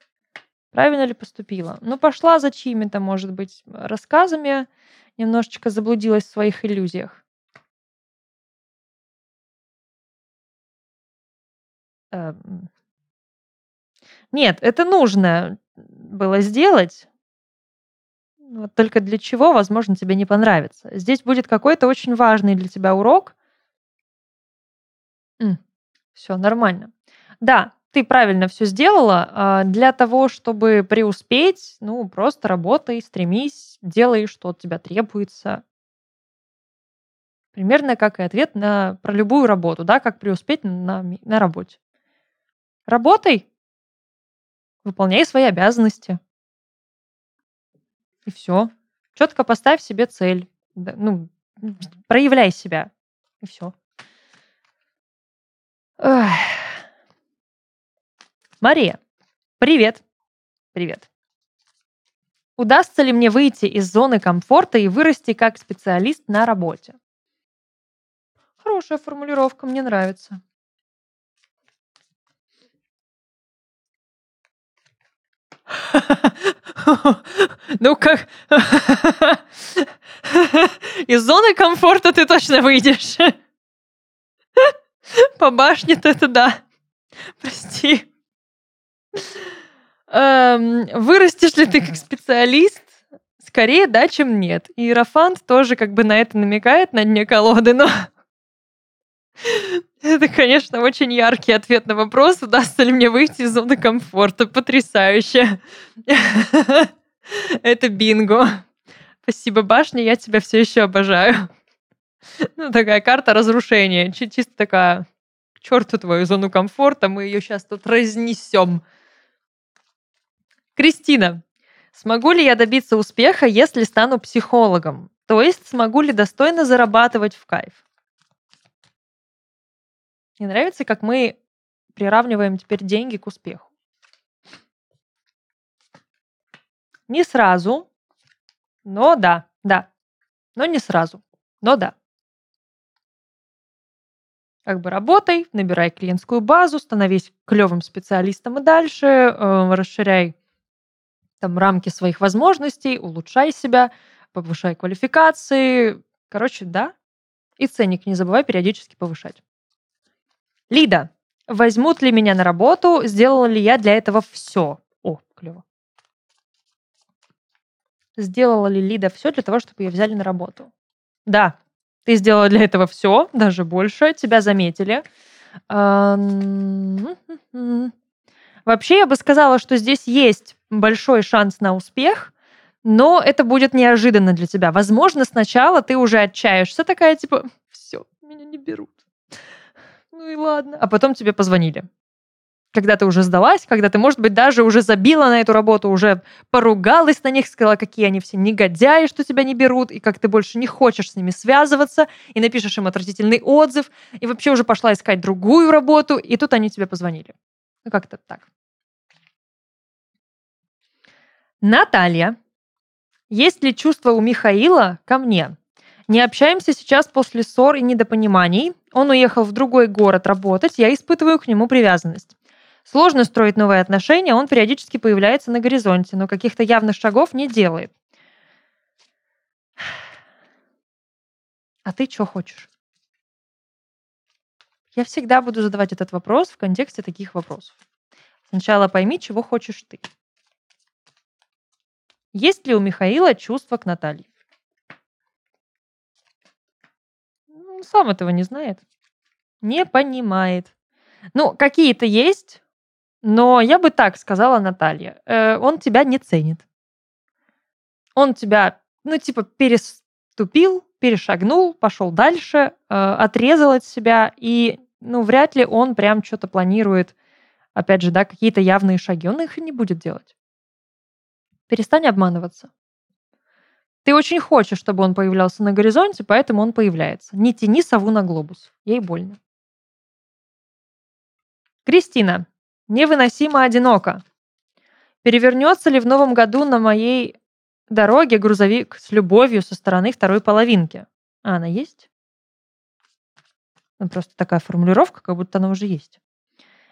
[0.71, 1.79] Правильно ли поступила?
[1.81, 4.69] Ну, пошла за чьими-то, может быть, рассказами,
[5.19, 7.25] немножечко заблудилась в своих иллюзиях.
[12.13, 12.69] Эм.
[14.33, 17.09] Нет, это нужно было сделать,
[18.39, 20.91] вот только для чего, возможно, тебе не понравится.
[20.93, 23.35] Здесь будет какой-то очень важный для тебя урок.
[26.15, 26.93] Все нормально.
[27.41, 29.29] Да, ты правильно все сделала.
[29.31, 35.65] А, для того, чтобы преуспеть, ну, просто работай, стремись, делай, что от тебя требуется.
[37.53, 41.79] Примерно как и ответ на про любую работу, да, как преуспеть на, на работе.
[42.87, 43.49] Работай,
[44.83, 46.19] выполняй свои обязанности.
[48.27, 48.71] И все.
[49.15, 50.49] Четко поставь себе цель.
[50.75, 51.29] Ну,
[52.09, 52.91] проявляй себя.
[53.41, 53.73] И все.
[58.61, 58.99] Мария,
[59.59, 60.03] привет.
[60.73, 61.09] Привет.
[62.57, 66.95] Удастся ли мне выйти из зоны комфорта и вырасти как специалист на работе?
[68.57, 70.41] Хорошая формулировка, мне нравится.
[77.81, 78.29] Ну как?
[81.07, 83.17] Из зоны комфорта ты точно выйдешь.
[85.39, 86.59] По башне-то это да.
[87.41, 88.05] Прости.
[90.09, 92.83] Эм, вырастешь ли ты как специалист?
[93.45, 94.69] Скорее да, чем нет.
[94.77, 97.89] И Иерофант тоже как бы на это намекает на дне колоды, но
[100.03, 104.47] это, конечно, очень яркий ответ на вопрос, удастся ли мне выйти из зоны комфорта.
[104.47, 105.61] Потрясающе.
[107.63, 108.65] Это бинго.
[109.23, 111.49] Спасибо, башня, я тебя все еще обожаю.
[112.57, 114.13] Ну, такая карта разрушения.
[114.13, 115.07] Чисто такая,
[115.53, 118.83] к черту твою зону комфорта, мы ее сейчас тут разнесем.
[120.75, 121.43] Кристина,
[121.93, 125.11] смогу ли я добиться успеха, если стану психологом?
[125.27, 127.85] То есть смогу ли достойно зарабатывать в кайф?
[130.39, 131.39] Мне нравится, как мы
[131.95, 133.71] приравниваем теперь деньги к успеху.
[137.07, 137.91] Не сразу,
[138.83, 139.91] но да, да.
[140.57, 141.23] Но не сразу,
[141.61, 141.95] но да.
[144.65, 150.35] Как бы работай, набирай клиентскую базу, становись клевым специалистом и дальше, э, расширяй
[151.39, 153.93] там рамки своих возможностей, улучшай себя,
[154.33, 156.03] повышай квалификации.
[156.31, 156.95] Короче, да.
[157.59, 159.43] И ценник не забывай периодически повышать.
[160.71, 161.11] Лида,
[161.47, 163.03] возьмут ли меня на работу?
[163.05, 164.81] Сделала ли я для этого все?
[165.03, 165.63] О, клево.
[168.17, 170.73] Сделала ли Лида все для того, чтобы ее взяли на работу?
[171.27, 171.59] Да,
[172.05, 174.15] ты сделала для этого все, даже больше.
[174.15, 175.03] Тебя заметили.
[178.65, 182.33] Вообще, я бы сказала, что здесь есть большой шанс на успех,
[182.83, 184.73] но это будет неожиданно для тебя.
[184.73, 188.91] Возможно, сначала ты уже отчаешься, такая типа, все, меня не берут
[190.25, 190.77] ну и ладно.
[190.81, 191.85] А потом тебе позвонили.
[192.75, 196.23] Когда ты уже сдалась, когда ты, может быть, даже уже забила на эту работу, уже
[196.51, 200.27] поругалась на них, сказала, какие они все негодяи, что тебя не берут, и как ты
[200.27, 204.93] больше не хочешь с ними связываться, и напишешь им отвратительный отзыв, и вообще уже пошла
[204.93, 207.37] искать другую работу, и тут они тебе позвонили.
[207.85, 208.41] Ну, как-то так.
[211.61, 212.35] Наталья.
[213.31, 215.57] Есть ли чувство у Михаила ко мне?
[216.09, 218.73] Не общаемся сейчас после ссор и недопониманий.
[218.93, 222.37] Он уехал в другой город работать, я испытываю к нему привязанность.
[222.85, 227.93] Сложно строить новые отношения, он периодически появляется на горизонте, но каких-то явных шагов не делает.
[231.83, 232.71] А ты что хочешь?
[234.95, 237.77] Я всегда буду задавать этот вопрос в контексте таких вопросов.
[238.49, 239.99] Сначала пойми, чего хочешь ты.
[242.33, 244.27] Есть ли у Михаила чувства к Наталье?
[247.49, 248.81] Ну, сам этого не знает.
[249.61, 250.75] Не понимает.
[251.33, 252.63] Ну, какие-то есть,
[253.27, 255.23] но я бы так сказала Наталья.
[255.25, 256.67] Э, он тебя не ценит.
[258.15, 265.57] Он тебя, ну, типа, переступил, перешагнул, пошел дальше, э, отрезал от себя, и, ну, вряд
[265.57, 267.17] ли он прям что-то планирует,
[267.73, 269.27] опять же, да, какие-то явные шаги.
[269.27, 270.37] Он их и не будет делать.
[271.67, 272.73] Перестань обманываться.
[274.03, 277.35] Ты очень хочешь, чтобы он появлялся на горизонте, поэтому он появляется.
[277.39, 278.75] Не тяни сову на глобус.
[278.85, 279.39] Ей больно.
[281.85, 282.47] Кристина.
[282.89, 284.23] Невыносимо одиноко.
[285.23, 287.37] Перевернется ли в новом году на моей
[287.89, 291.07] дороге грузовик с любовью со стороны второй половинки?
[291.43, 292.11] А она есть?
[293.99, 296.21] Ну, просто такая формулировка, как будто она уже есть.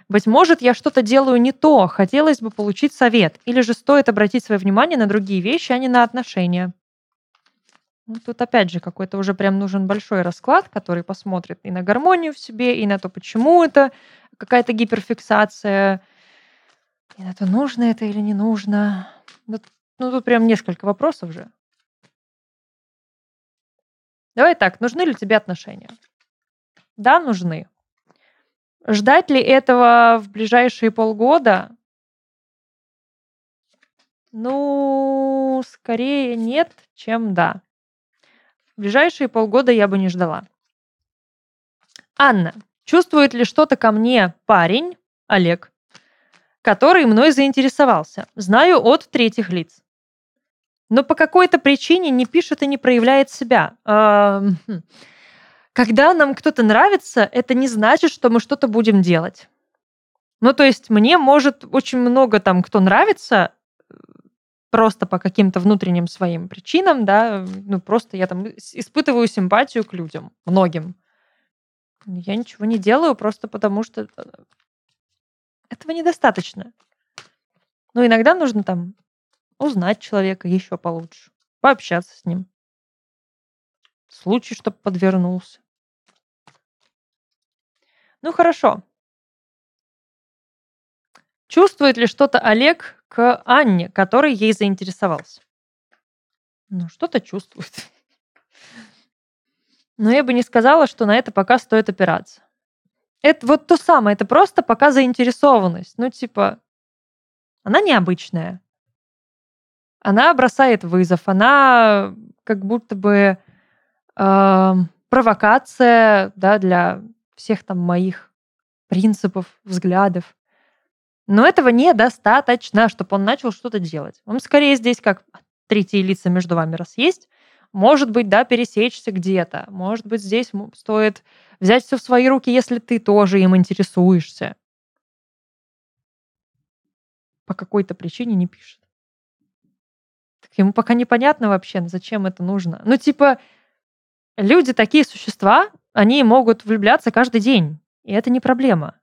[0.09, 4.45] Быть может, я что-то делаю не то, хотелось бы получить совет, или же стоит обратить
[4.45, 6.72] свое внимание на другие вещи, а не на отношения.
[8.07, 12.34] Ну, тут опять же какой-то уже прям нужен большой расклад, который посмотрит и на гармонию
[12.34, 13.93] в себе, и на то, почему это
[14.43, 16.03] какая-то гиперфиксация,
[17.16, 19.09] и на то, нужно это или не нужно.
[19.47, 19.61] Ну,
[19.99, 21.49] ну тут прям несколько вопросов же.
[24.34, 25.88] Давай так, нужны ли тебе отношения?
[26.97, 27.68] Да, нужны.
[28.84, 31.70] Ждать ли этого в ближайшие полгода?
[34.32, 37.62] Ну, скорее нет, чем да.
[38.76, 40.49] В ближайшие полгода я бы не ждала.
[42.16, 42.55] Анна,
[42.85, 45.72] чувствует ли что-то ко мне парень, Олег,
[46.62, 48.26] который мной заинтересовался?
[48.35, 49.83] Знаю от третьих лиц.
[50.91, 53.76] Но по какой-то причине не пишет и не проявляет себя.
[53.87, 54.57] Хм.
[55.72, 59.49] Когда нам кто-то нравится, это не значит, что мы что-то будем делать.
[60.43, 63.53] Ну, то есть мне может очень много там кто нравится,
[64.72, 70.33] просто по каким-то внутренним своим причинам, да, ну просто я там испытываю симпатию к людям,
[70.47, 70.97] многим.
[72.07, 74.22] Я ничего не делаю просто потому, что э,
[75.68, 76.72] этого недостаточно.
[77.94, 78.94] Но иногда нужно там
[79.59, 81.30] узнать человека еще получше,
[81.61, 82.46] пообщаться с ним.
[84.09, 85.61] Случай, чтобы подвернулся.
[88.20, 88.82] Ну хорошо.
[91.48, 95.42] Чувствует ли что-то Олег к Анне, который ей заинтересовался.
[96.70, 97.90] Ну, что-то чувствует.
[100.03, 102.40] Но я бы не сказала, что на это пока стоит опираться.
[103.22, 105.94] Это вот то самое, это просто пока заинтересованность.
[105.96, 106.59] Ну, типа,
[107.62, 108.61] она необычная.
[110.00, 113.38] Она бросает вызов, она как будто бы
[114.16, 114.74] э,
[115.09, 117.00] провокация да, для
[117.36, 118.32] всех там моих
[118.88, 120.34] принципов, взглядов.
[121.28, 124.20] Но этого недостаточно, чтобы он начал что-то делать.
[124.24, 125.22] Он скорее здесь как
[125.68, 127.28] третьи лица между вами раз есть.
[127.73, 129.64] Может быть, да, пересечься где-то.
[129.68, 131.25] Может быть, здесь стоит
[131.59, 134.57] взять все в свои руки, если ты тоже им интересуешься.
[137.47, 138.81] По какой-то причине не пишет.
[140.41, 142.83] Так ему пока непонятно вообще, зачем это нужно.
[142.85, 143.39] Ну, типа,
[144.37, 147.79] люди такие существа, они могут влюбляться каждый день.
[148.05, 148.99] И это не проблема.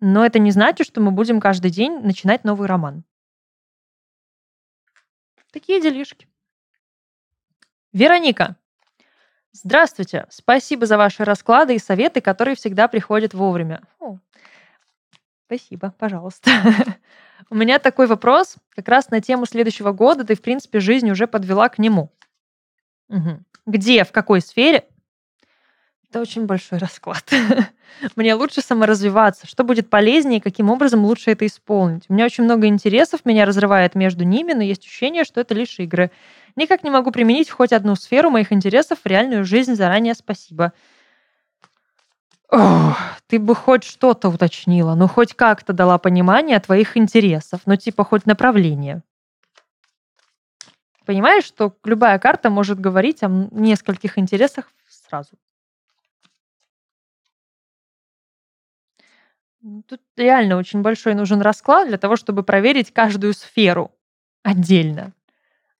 [0.00, 3.04] Но это не значит, что мы будем каждый день начинать новый роман.
[5.52, 6.28] Такие делишки.
[7.92, 8.56] Вероника.
[9.52, 10.26] Здравствуйте.
[10.30, 13.82] Спасибо за ваши расклады и советы, которые всегда приходят вовремя.
[13.98, 14.18] О,
[15.46, 16.50] спасибо, пожалуйста.
[17.50, 20.24] У меня такой вопрос как раз на тему следующего года.
[20.24, 22.12] Ты, в принципе, жизнь уже подвела к нему.
[23.08, 23.40] Угу.
[23.66, 24.84] Где, в какой сфере
[26.10, 27.24] это очень большой расклад.
[28.16, 29.46] Мне лучше саморазвиваться.
[29.46, 32.04] Что будет полезнее, каким образом лучше это исполнить?
[32.08, 35.78] У меня очень много интересов, меня разрывает между ними, но есть ощущение, что это лишь
[35.78, 36.10] игры.
[36.56, 39.76] Никак не могу применить хоть одну сферу моих интересов в реальную жизнь.
[39.76, 40.72] Заранее спасибо.
[42.48, 42.98] Ох,
[43.28, 48.26] ты бы хоть что-то уточнила, ну хоть как-то дала понимание твоих интересов, ну типа хоть
[48.26, 49.04] направление.
[51.06, 55.30] Понимаешь, что любая карта может говорить о нескольких интересах сразу.
[59.86, 63.92] Тут реально очень большой нужен расклад для того, чтобы проверить каждую сферу
[64.42, 65.12] отдельно.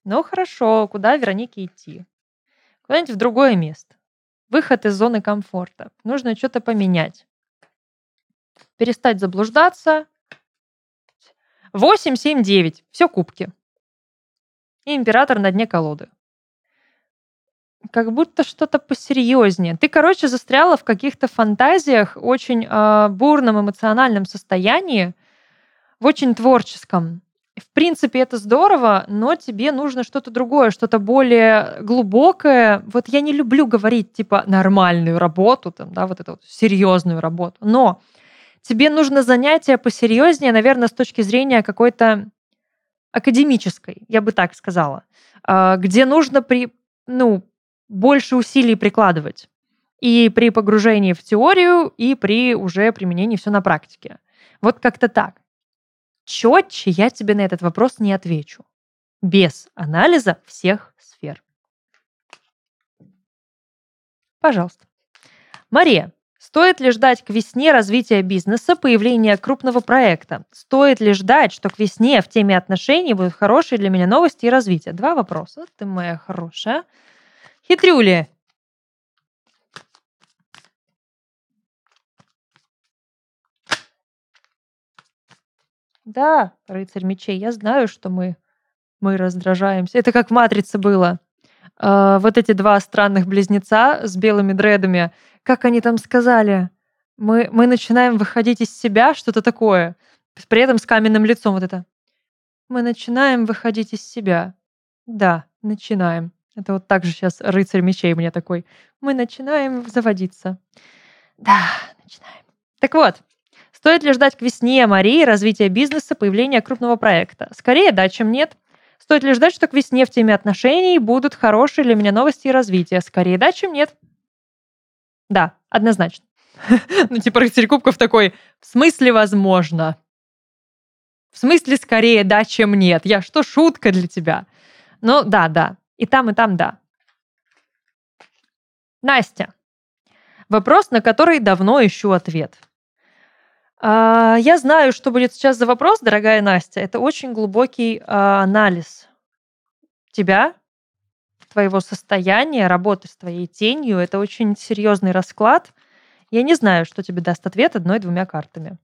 [0.03, 2.05] Ну хорошо, куда Веронике идти?
[2.91, 3.95] куда-нибудь в другое место.
[4.49, 5.93] Выход из зоны комфорта.
[6.03, 7.25] Нужно что-то поменять.
[8.75, 10.07] Перестать заблуждаться.
[11.71, 12.83] 8, 7, 9.
[12.91, 13.47] Все кубки.
[14.83, 16.09] И император на дне колоды.
[17.89, 19.75] Как будто что-то посерьезнее.
[19.75, 25.13] Ты, короче, застряла в каких-то фантазиях, очень э, бурном эмоциональном состоянии,
[25.99, 27.21] в очень творческом.
[27.57, 32.81] В принципе, это здорово, но тебе нужно что-то другое, что-то более глубокое.
[32.85, 37.57] Вот я не люблю говорить, типа, нормальную работу, там, да, вот эту вот серьезную работу.
[37.61, 38.01] Но
[38.61, 42.29] тебе нужно занятие посерьезнее, наверное, с точки зрения какой-то
[43.11, 45.03] академической, я бы так сказала,
[45.43, 46.73] а, где нужно при,
[47.07, 47.43] ну,
[47.91, 49.49] больше усилий прикладывать
[49.99, 54.17] и при погружении в теорию, и при уже применении все на практике.
[54.61, 55.41] Вот как-то так
[56.31, 58.65] четче я тебе на этот вопрос не отвечу.
[59.21, 61.43] Без анализа всех сфер.
[64.39, 64.85] Пожалуйста.
[65.69, 70.45] Мария, стоит ли ждать к весне развития бизнеса, появления крупного проекта?
[70.51, 74.49] Стоит ли ждать, что к весне в теме отношений будут хорошие для меня новости и
[74.49, 74.93] развитие?
[74.93, 75.65] Два вопроса.
[75.77, 76.85] Ты моя хорошая.
[77.67, 78.31] Хитрюли,
[86.05, 88.35] Да, рыцарь мечей, я знаю, что мы,
[88.99, 89.97] мы раздражаемся.
[89.97, 91.19] Это как в «Матрице» было.
[91.79, 95.11] Э, вот эти два странных близнеца с белыми дредами,
[95.43, 96.69] как они там сказали?
[97.17, 99.95] Мы, мы начинаем выходить из себя, что-то такое.
[100.49, 101.85] При этом с каменным лицом вот это.
[102.67, 104.55] Мы начинаем выходить из себя.
[105.05, 106.33] Да, начинаем.
[106.55, 108.65] Это вот так же сейчас рыцарь мечей мне такой.
[108.99, 110.59] Мы начинаем заводиться.
[111.37, 111.61] Да,
[112.03, 112.43] начинаем.
[112.79, 113.21] Так вот,
[113.81, 117.49] Стоит ли ждать к весне Марии развития бизнеса, появления крупного проекта?
[117.57, 118.55] Скорее да, чем нет.
[118.99, 122.51] Стоит ли ждать, что к весне в теме отношений будут хорошие для меня новости и
[122.51, 123.01] развития?
[123.01, 123.95] Скорее да, чем нет.
[125.29, 126.23] Да, однозначно.
[127.09, 129.97] Ну, типа рыцарь кубков такой, в смысле возможно?
[131.31, 133.01] В смысле скорее да, чем нет?
[133.03, 134.45] Я что, шутка для тебя?
[135.01, 135.77] Ну, да, да.
[136.01, 136.79] И там, и там, да.
[139.03, 139.53] Настя.
[140.49, 142.57] Вопрос, на который давно ищу ответ.
[143.79, 146.79] А, я знаю, что будет сейчас за вопрос, дорогая Настя.
[146.79, 149.09] Это очень глубокий а, анализ
[150.11, 150.55] тебя,
[151.53, 153.99] твоего состояния, работы с твоей тенью.
[153.99, 155.71] Это очень серьезный расклад.
[156.31, 158.79] Я не знаю, что тебе даст ответ одной-двумя картами.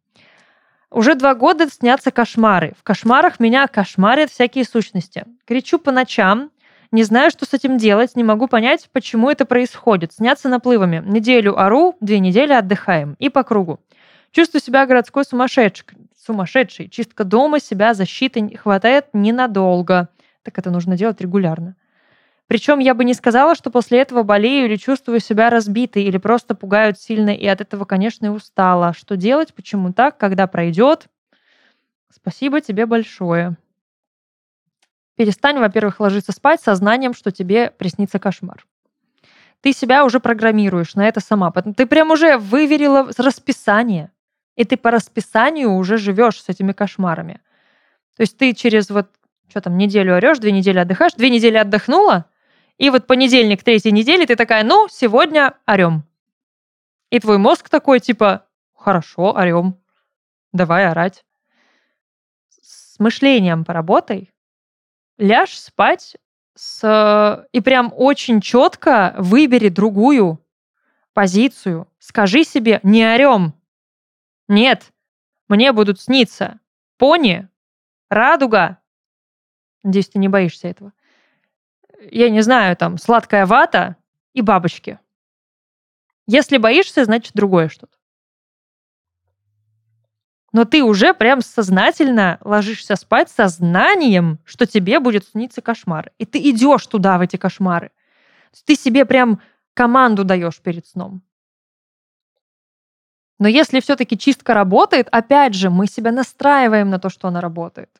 [0.91, 2.75] Уже два года снятся кошмары.
[2.79, 5.25] В кошмарах меня кошмарят всякие сущности.
[5.45, 6.51] Кричу по ночам,
[6.91, 10.13] не знаю, что с этим делать, не могу понять, почему это происходит.
[10.13, 11.03] Снятся наплывами.
[11.05, 13.15] Неделю ору, две недели отдыхаем.
[13.19, 13.79] И по кругу.
[14.31, 15.85] Чувствую себя городской сумасшедшей.
[16.15, 16.89] сумасшедшей.
[16.89, 20.09] Чистка дома, себя, защиты хватает ненадолго.
[20.43, 21.75] Так это нужно делать регулярно.
[22.47, 26.55] Причем я бы не сказала, что после этого болею или чувствую себя разбитой, или просто
[26.55, 28.93] пугают сильно, и от этого, конечно, и устала.
[28.93, 31.07] Что делать, почему так, когда пройдет?
[32.09, 33.57] Спасибо тебе большое.
[35.17, 38.65] Перестань, во-первых, ложиться спать со знанием, что тебе приснится кошмар.
[39.61, 41.51] Ты себя уже программируешь на это сама.
[41.51, 44.11] Ты прям уже выверила расписание.
[44.55, 47.41] И ты по расписанию уже живешь с этими кошмарами.
[48.15, 49.07] То есть ты через вот,
[49.49, 52.25] что там, неделю орешь, две недели отдыхаешь, две недели отдохнула,
[52.77, 56.03] и вот понедельник третьей недели ты такая, ну, сегодня орем.
[57.09, 58.45] И твой мозг такой, типа,
[58.75, 59.79] хорошо, орем,
[60.53, 61.25] давай орать.
[62.61, 64.31] С мышлением поработай,
[65.17, 66.17] ляжь спать
[66.55, 67.47] с...
[67.51, 70.43] и прям очень четко выбери другую
[71.13, 71.87] позицию.
[71.99, 73.53] Скажи себе, не орем,
[74.47, 74.93] нет,
[75.47, 76.59] мне будут сниться
[76.97, 77.47] пони,
[78.09, 78.79] радуга.
[79.83, 80.93] Надеюсь, ты не боишься этого.
[81.99, 83.95] Я не знаю, там, сладкая вата
[84.33, 84.99] и бабочки.
[86.27, 87.96] Если боишься, значит другое что-то.
[90.57, 96.11] Но ты уже прям сознательно ложишься спать со знанием, что тебе будет сниться кошмар.
[96.17, 97.91] И ты идешь туда, в эти кошмары.
[98.65, 99.39] Ты себе прям
[99.75, 101.21] команду даешь перед сном.
[103.37, 107.91] Но если все-таки чистка работает, опять же, мы себя настраиваем на то, что она работает.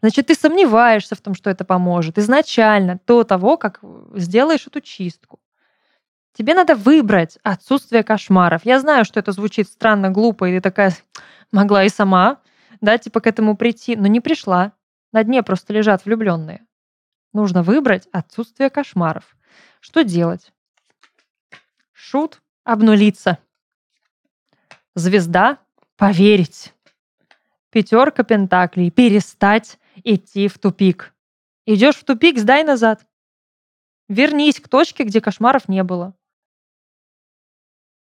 [0.00, 3.80] Значит, ты сомневаешься в том, что это поможет изначально до того, как
[4.14, 5.40] сделаешь эту чистку.
[6.36, 8.66] Тебе надо выбрать отсутствие кошмаров.
[8.66, 10.94] Я знаю, что это звучит странно, глупо, и ты такая
[11.50, 12.42] могла и сама,
[12.82, 14.72] да, типа к этому прийти, но не пришла.
[15.12, 16.66] На дне просто лежат влюбленные.
[17.32, 19.34] Нужно выбрать отсутствие кошмаров.
[19.80, 20.52] Что делать?
[21.94, 23.38] Шут обнулиться.
[24.94, 25.58] Звезда—
[25.96, 26.74] поверить.
[27.70, 31.14] Пятерка пентаклей— перестать идти в тупик.
[31.64, 33.06] Идешь в тупик, сдай назад.
[34.10, 36.14] Вернись к точке, где кошмаров не было.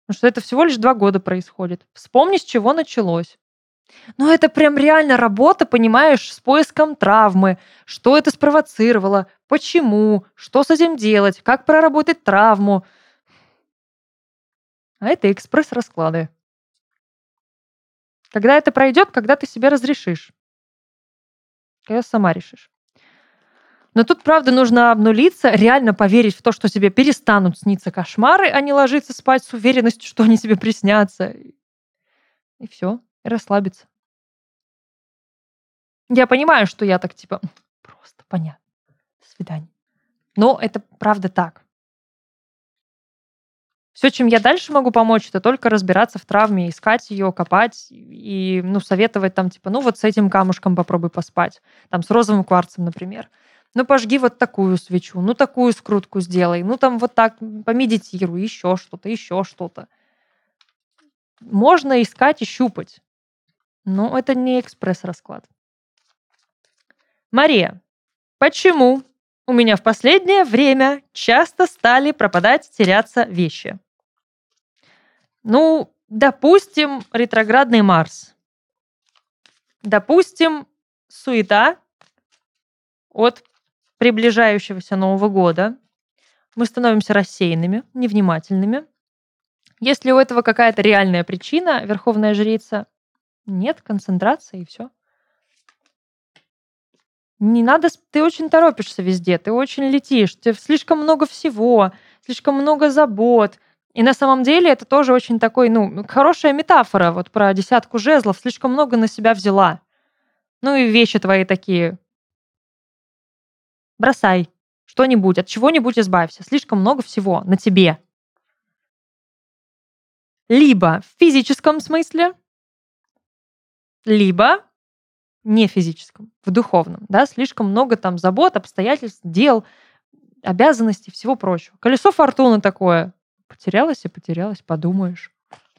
[0.05, 1.85] Потому что это всего лишь два года происходит.
[1.93, 3.37] Вспомни, с чего началось.
[4.17, 7.57] Ну, это прям реально работа, понимаешь, с поиском травмы.
[7.85, 12.85] Что это спровоцировало, почему, что с этим делать, как проработать травму.
[14.99, 16.29] А это экспресс-расклады.
[18.29, 20.33] Когда это пройдет, когда ты себе разрешишь.
[21.85, 22.72] Когда сама решишь.
[23.93, 28.59] Но тут, правда, нужно обнулиться, реально поверить в то, что тебе перестанут сниться кошмары, а
[28.61, 31.35] не ложиться спать с уверенностью, что они тебе приснятся.
[32.59, 33.87] И все, и расслабиться.
[36.09, 37.41] Я понимаю, что я так типа
[37.81, 38.59] просто понятно.
[39.21, 39.69] До свидания.
[40.35, 41.63] Но это правда так.
[43.93, 48.61] Все, чем я дальше могу помочь, это только разбираться в травме, искать ее, копать и
[48.63, 51.61] ну, советовать там, типа, ну вот с этим камушком попробуй поспать.
[51.89, 53.29] Там с розовым кварцем, например.
[53.75, 58.77] Ну, пожги вот такую свечу, ну, такую скрутку сделай, ну, там вот так помедитируй, еще
[58.77, 59.87] что-то, еще что-то.
[61.41, 63.01] Можно искать и щупать.
[63.83, 65.45] Но это не экспресс-расклад.
[67.31, 67.81] Мария,
[68.37, 69.01] почему
[69.47, 73.79] у меня в последнее время часто стали пропадать, теряться вещи?
[75.41, 78.35] Ну, допустим, ретроградный Марс.
[79.81, 80.67] Допустим,
[81.09, 81.77] суета
[83.09, 83.43] от
[83.97, 85.77] приближающегося Нового года.
[86.55, 88.85] Мы становимся рассеянными, невнимательными.
[89.79, 92.87] Если у этого какая-то реальная причина, Верховная Жрица,
[93.45, 94.89] нет концентрации и все.
[97.39, 101.91] Не надо, ты очень торопишься везде, ты очень летишь, тебе слишком много всего,
[102.21, 103.59] слишком много забот,
[103.93, 108.39] и на самом деле это тоже очень такой, ну, хорошая метафора вот про десятку жезлов.
[108.39, 109.81] Слишком много на себя взяла.
[110.61, 111.99] Ну и вещи твои такие.
[114.03, 114.49] Бросай
[114.83, 116.43] что-нибудь, от чего-нибудь избавься.
[116.43, 117.99] Слишком много всего на тебе.
[120.49, 122.33] Либо в физическом смысле,
[124.03, 124.65] либо
[125.45, 127.05] не физическом, в духовном.
[127.07, 127.25] Да?
[127.25, 129.63] Слишком много там забот, обстоятельств, дел,
[130.41, 131.77] обязанностей, всего прочего.
[131.77, 133.13] Колесо фортуны такое.
[133.47, 135.31] Потерялась и потерялась, подумаешь.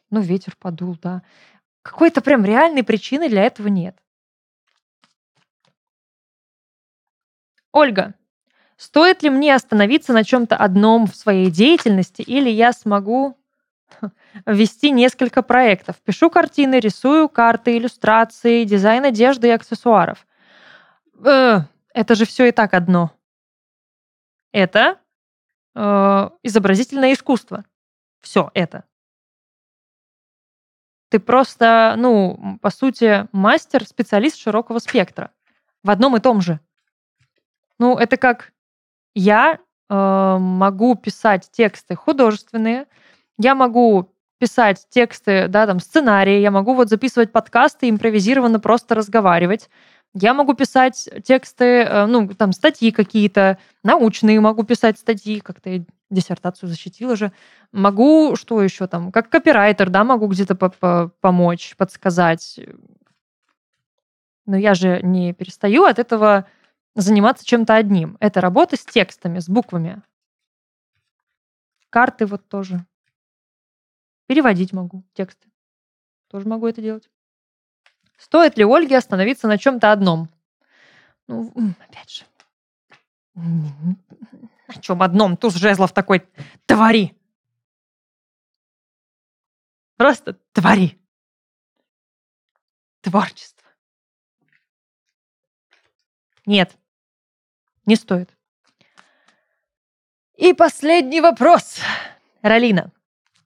[0.09, 1.22] Ну, ветер подул, да.
[1.83, 3.99] Какой-то прям реальной причины для этого нет.
[7.75, 8.14] Ольга,
[8.77, 13.37] стоит ли мне остановиться на чем-то одном в своей деятельности, или я смогу
[14.47, 15.97] вести несколько проектов?
[16.05, 20.25] Пишу картины, рисую карты, иллюстрации, дизайн одежды и аксессуаров.
[21.25, 21.62] Э,
[21.93, 23.11] это же все и так одно.
[24.53, 25.01] Это
[25.75, 27.64] э, изобразительное искусство.
[28.20, 28.85] Все это.
[31.09, 35.33] Ты просто, ну, по сути, мастер, специалист широкого спектра.
[35.83, 36.61] В одном и том же.
[37.79, 38.53] Ну, это как
[39.14, 39.59] я
[39.89, 42.87] э, могу писать тексты художественные,
[43.39, 49.70] я могу писать тексты, да, там, сценарии, я могу вот записывать подкасты, импровизированно просто разговаривать.
[50.12, 55.85] Я могу писать тексты, э, ну, там, статьи какие-то, научные могу писать статьи, как-то я
[56.11, 57.33] диссертацию защитила же.
[57.72, 60.55] Могу, что еще там, как копирайтер, да, могу где-то
[61.20, 62.61] помочь, подсказать.
[64.47, 66.47] Но я же не перестаю от этого
[66.95, 68.16] заниматься чем-то одним.
[68.20, 70.03] Это работа с текстами, с буквами.
[71.90, 72.84] Карты вот тоже.
[74.26, 75.49] Переводить могу тексты.
[76.28, 77.11] Тоже могу это делать.
[78.16, 80.28] Стоит ли Ольге остановиться на чем-то одном?
[81.26, 82.24] Ну, опять же.
[83.34, 85.36] На чем одном?
[85.36, 86.26] Туз жезлов такой.
[86.66, 87.16] Твори.
[89.97, 90.99] Просто твори.
[93.01, 93.68] Творчество.
[96.47, 96.76] Нет,
[97.87, 98.30] не стоит.
[100.37, 101.78] И последний вопрос.
[102.43, 102.91] Ралина.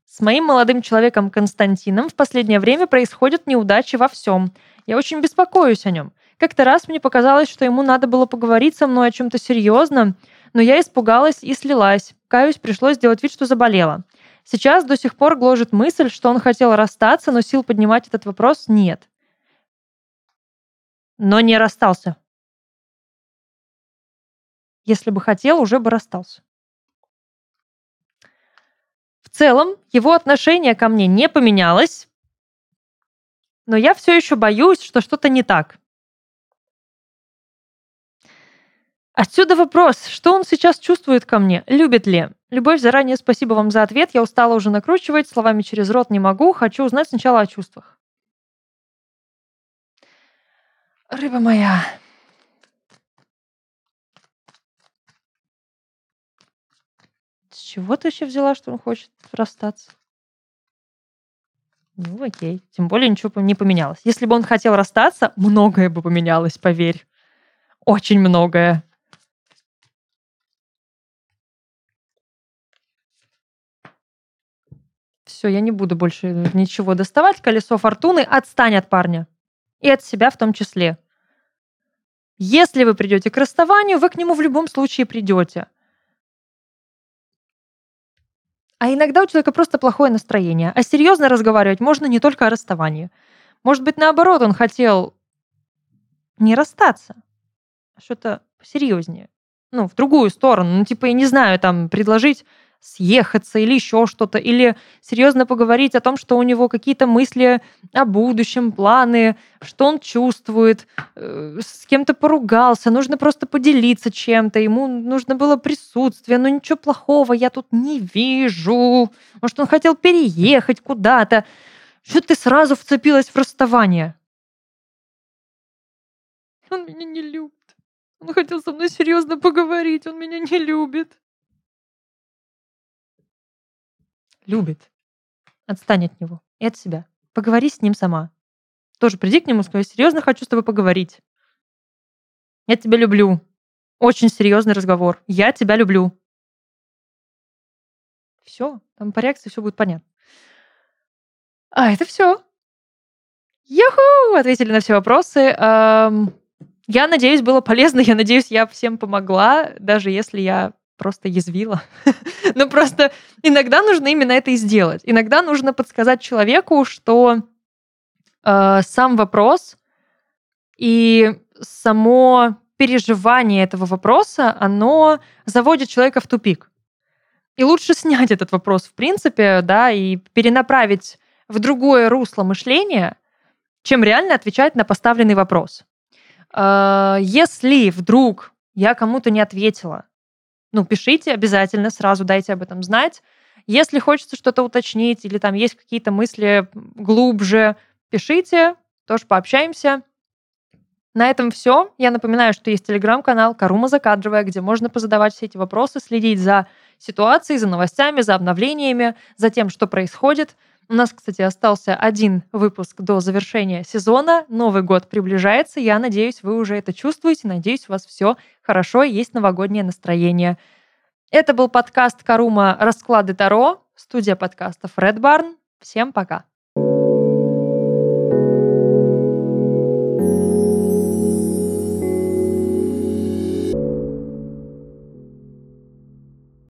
[0.06, 4.52] С моим молодым человеком Константином в последнее время происходят неудачи во всем.
[4.86, 6.12] Я очень беспокоюсь о нем.
[6.38, 10.16] Как-то раз мне показалось, что ему надо было поговорить со мной о чем-то серьезном,
[10.54, 12.14] но я испугалась и слилась.
[12.28, 14.04] Каюсь, пришлось сделать вид, что заболела.
[14.44, 18.64] Сейчас до сих пор гложет мысль, что он хотел расстаться, но сил поднимать этот вопрос
[18.66, 19.02] нет.
[21.18, 22.16] Но не расстался.
[24.88, 26.42] Если бы хотел, уже бы расстался.
[29.20, 32.08] В целом, его отношение ко мне не поменялось,
[33.66, 35.76] но я все еще боюсь, что что-то не так.
[39.12, 42.30] Отсюда вопрос, что он сейчас чувствует ко мне, любит ли?
[42.48, 46.54] Любовь, заранее спасибо вам за ответ, я устала уже накручивать, словами через рот не могу,
[46.54, 47.98] хочу узнать сначала о чувствах.
[51.10, 51.84] Рыба моя,
[57.68, 59.90] чего ты вообще взяла, что он хочет расстаться?
[61.96, 62.62] Ну, окей.
[62.70, 63.98] Тем более ничего не поменялось.
[64.04, 67.06] Если бы он хотел расстаться, многое бы поменялось, поверь.
[67.84, 68.84] Очень многое.
[75.24, 77.42] Все, я не буду больше ничего доставать.
[77.42, 78.20] Колесо фортуны.
[78.20, 79.28] Отстань от парня.
[79.80, 80.96] И от себя в том числе.
[82.38, 85.66] Если вы придете к расставанию, вы к нему в любом случае придете.
[88.78, 90.72] А иногда у человека просто плохое настроение.
[90.74, 93.10] А серьезно разговаривать можно не только о расставании.
[93.64, 95.14] Может быть, наоборот, он хотел
[96.38, 97.16] не расстаться,
[97.96, 99.28] а что-то посерьезнее.
[99.72, 100.78] Ну, в другую сторону.
[100.78, 102.44] Ну, типа, я не знаю, там, предложить
[102.80, 107.60] съехаться или еще что-то, или серьезно поговорить о том, что у него какие-то мысли
[107.92, 114.86] о будущем, планы, что он чувствует, э, с кем-то поругался, нужно просто поделиться чем-то, ему
[114.86, 119.10] нужно было присутствие, но ничего плохого я тут не вижу.
[119.42, 121.44] Может, он хотел переехать куда-то.
[122.02, 124.14] Что ты сразу вцепилась в расставание?
[126.70, 127.52] Он меня не любит.
[128.20, 131.18] Он хотел со мной серьезно поговорить, он меня не любит.
[134.48, 134.90] Любит.
[135.66, 137.06] Отстань от него и от себя.
[137.32, 138.32] Поговори с ним сама.
[138.98, 141.20] Тоже приди к нему и скажи, серьезно хочу с тобой поговорить.
[142.66, 143.40] Я тебя люблю.
[144.00, 145.22] Очень серьезный разговор.
[145.28, 146.18] Я тебя люблю.
[148.42, 150.08] Все, там по реакции все будет понятно.
[151.70, 152.42] А это все.
[153.66, 154.34] Юху!
[154.36, 155.40] Ответили на все вопросы.
[156.90, 158.00] Я надеюсь, было полезно.
[158.00, 161.82] Я надеюсь, я всем помогла, даже если я просто язвила.
[162.58, 165.00] ну, просто иногда нужно именно это и сделать.
[165.04, 167.42] Иногда нужно подсказать человеку, что
[168.44, 169.76] э, сам вопрос
[170.76, 176.70] и само переживание этого вопроса, оно заводит человека в тупик.
[177.56, 183.16] И лучше снять этот вопрос, в принципе, да, и перенаправить в другое русло мышления,
[183.82, 185.84] чем реально отвечать на поставленный вопрос.
[186.54, 190.04] Э, если вдруг я кому-то не ответила,
[190.72, 193.22] ну, пишите обязательно, сразу дайте об этом знать.
[193.66, 197.76] Если хочется что-то уточнить или там есть какие-то мысли глубже,
[198.10, 198.74] пишите,
[199.06, 200.02] тоже пообщаемся.
[201.14, 201.92] На этом все.
[201.98, 206.66] Я напоминаю, что есть телеграм-канал Карума Закадровая, где можно позадавать все эти вопросы, следить за
[206.98, 210.56] ситуацией, за новостями, за обновлениями, за тем, что происходит.
[210.90, 214.46] У нас, кстати, остался один выпуск до завершения сезона.
[214.48, 215.80] Новый год приближается.
[215.80, 217.46] Я надеюсь, вы уже это чувствуете.
[217.46, 220.56] Надеюсь, у вас все хорошо есть новогоднее настроение.
[221.30, 225.56] Это был подкаст Карума «Расклады Таро», студия подкастов Red Barn.
[225.78, 226.44] Всем пока!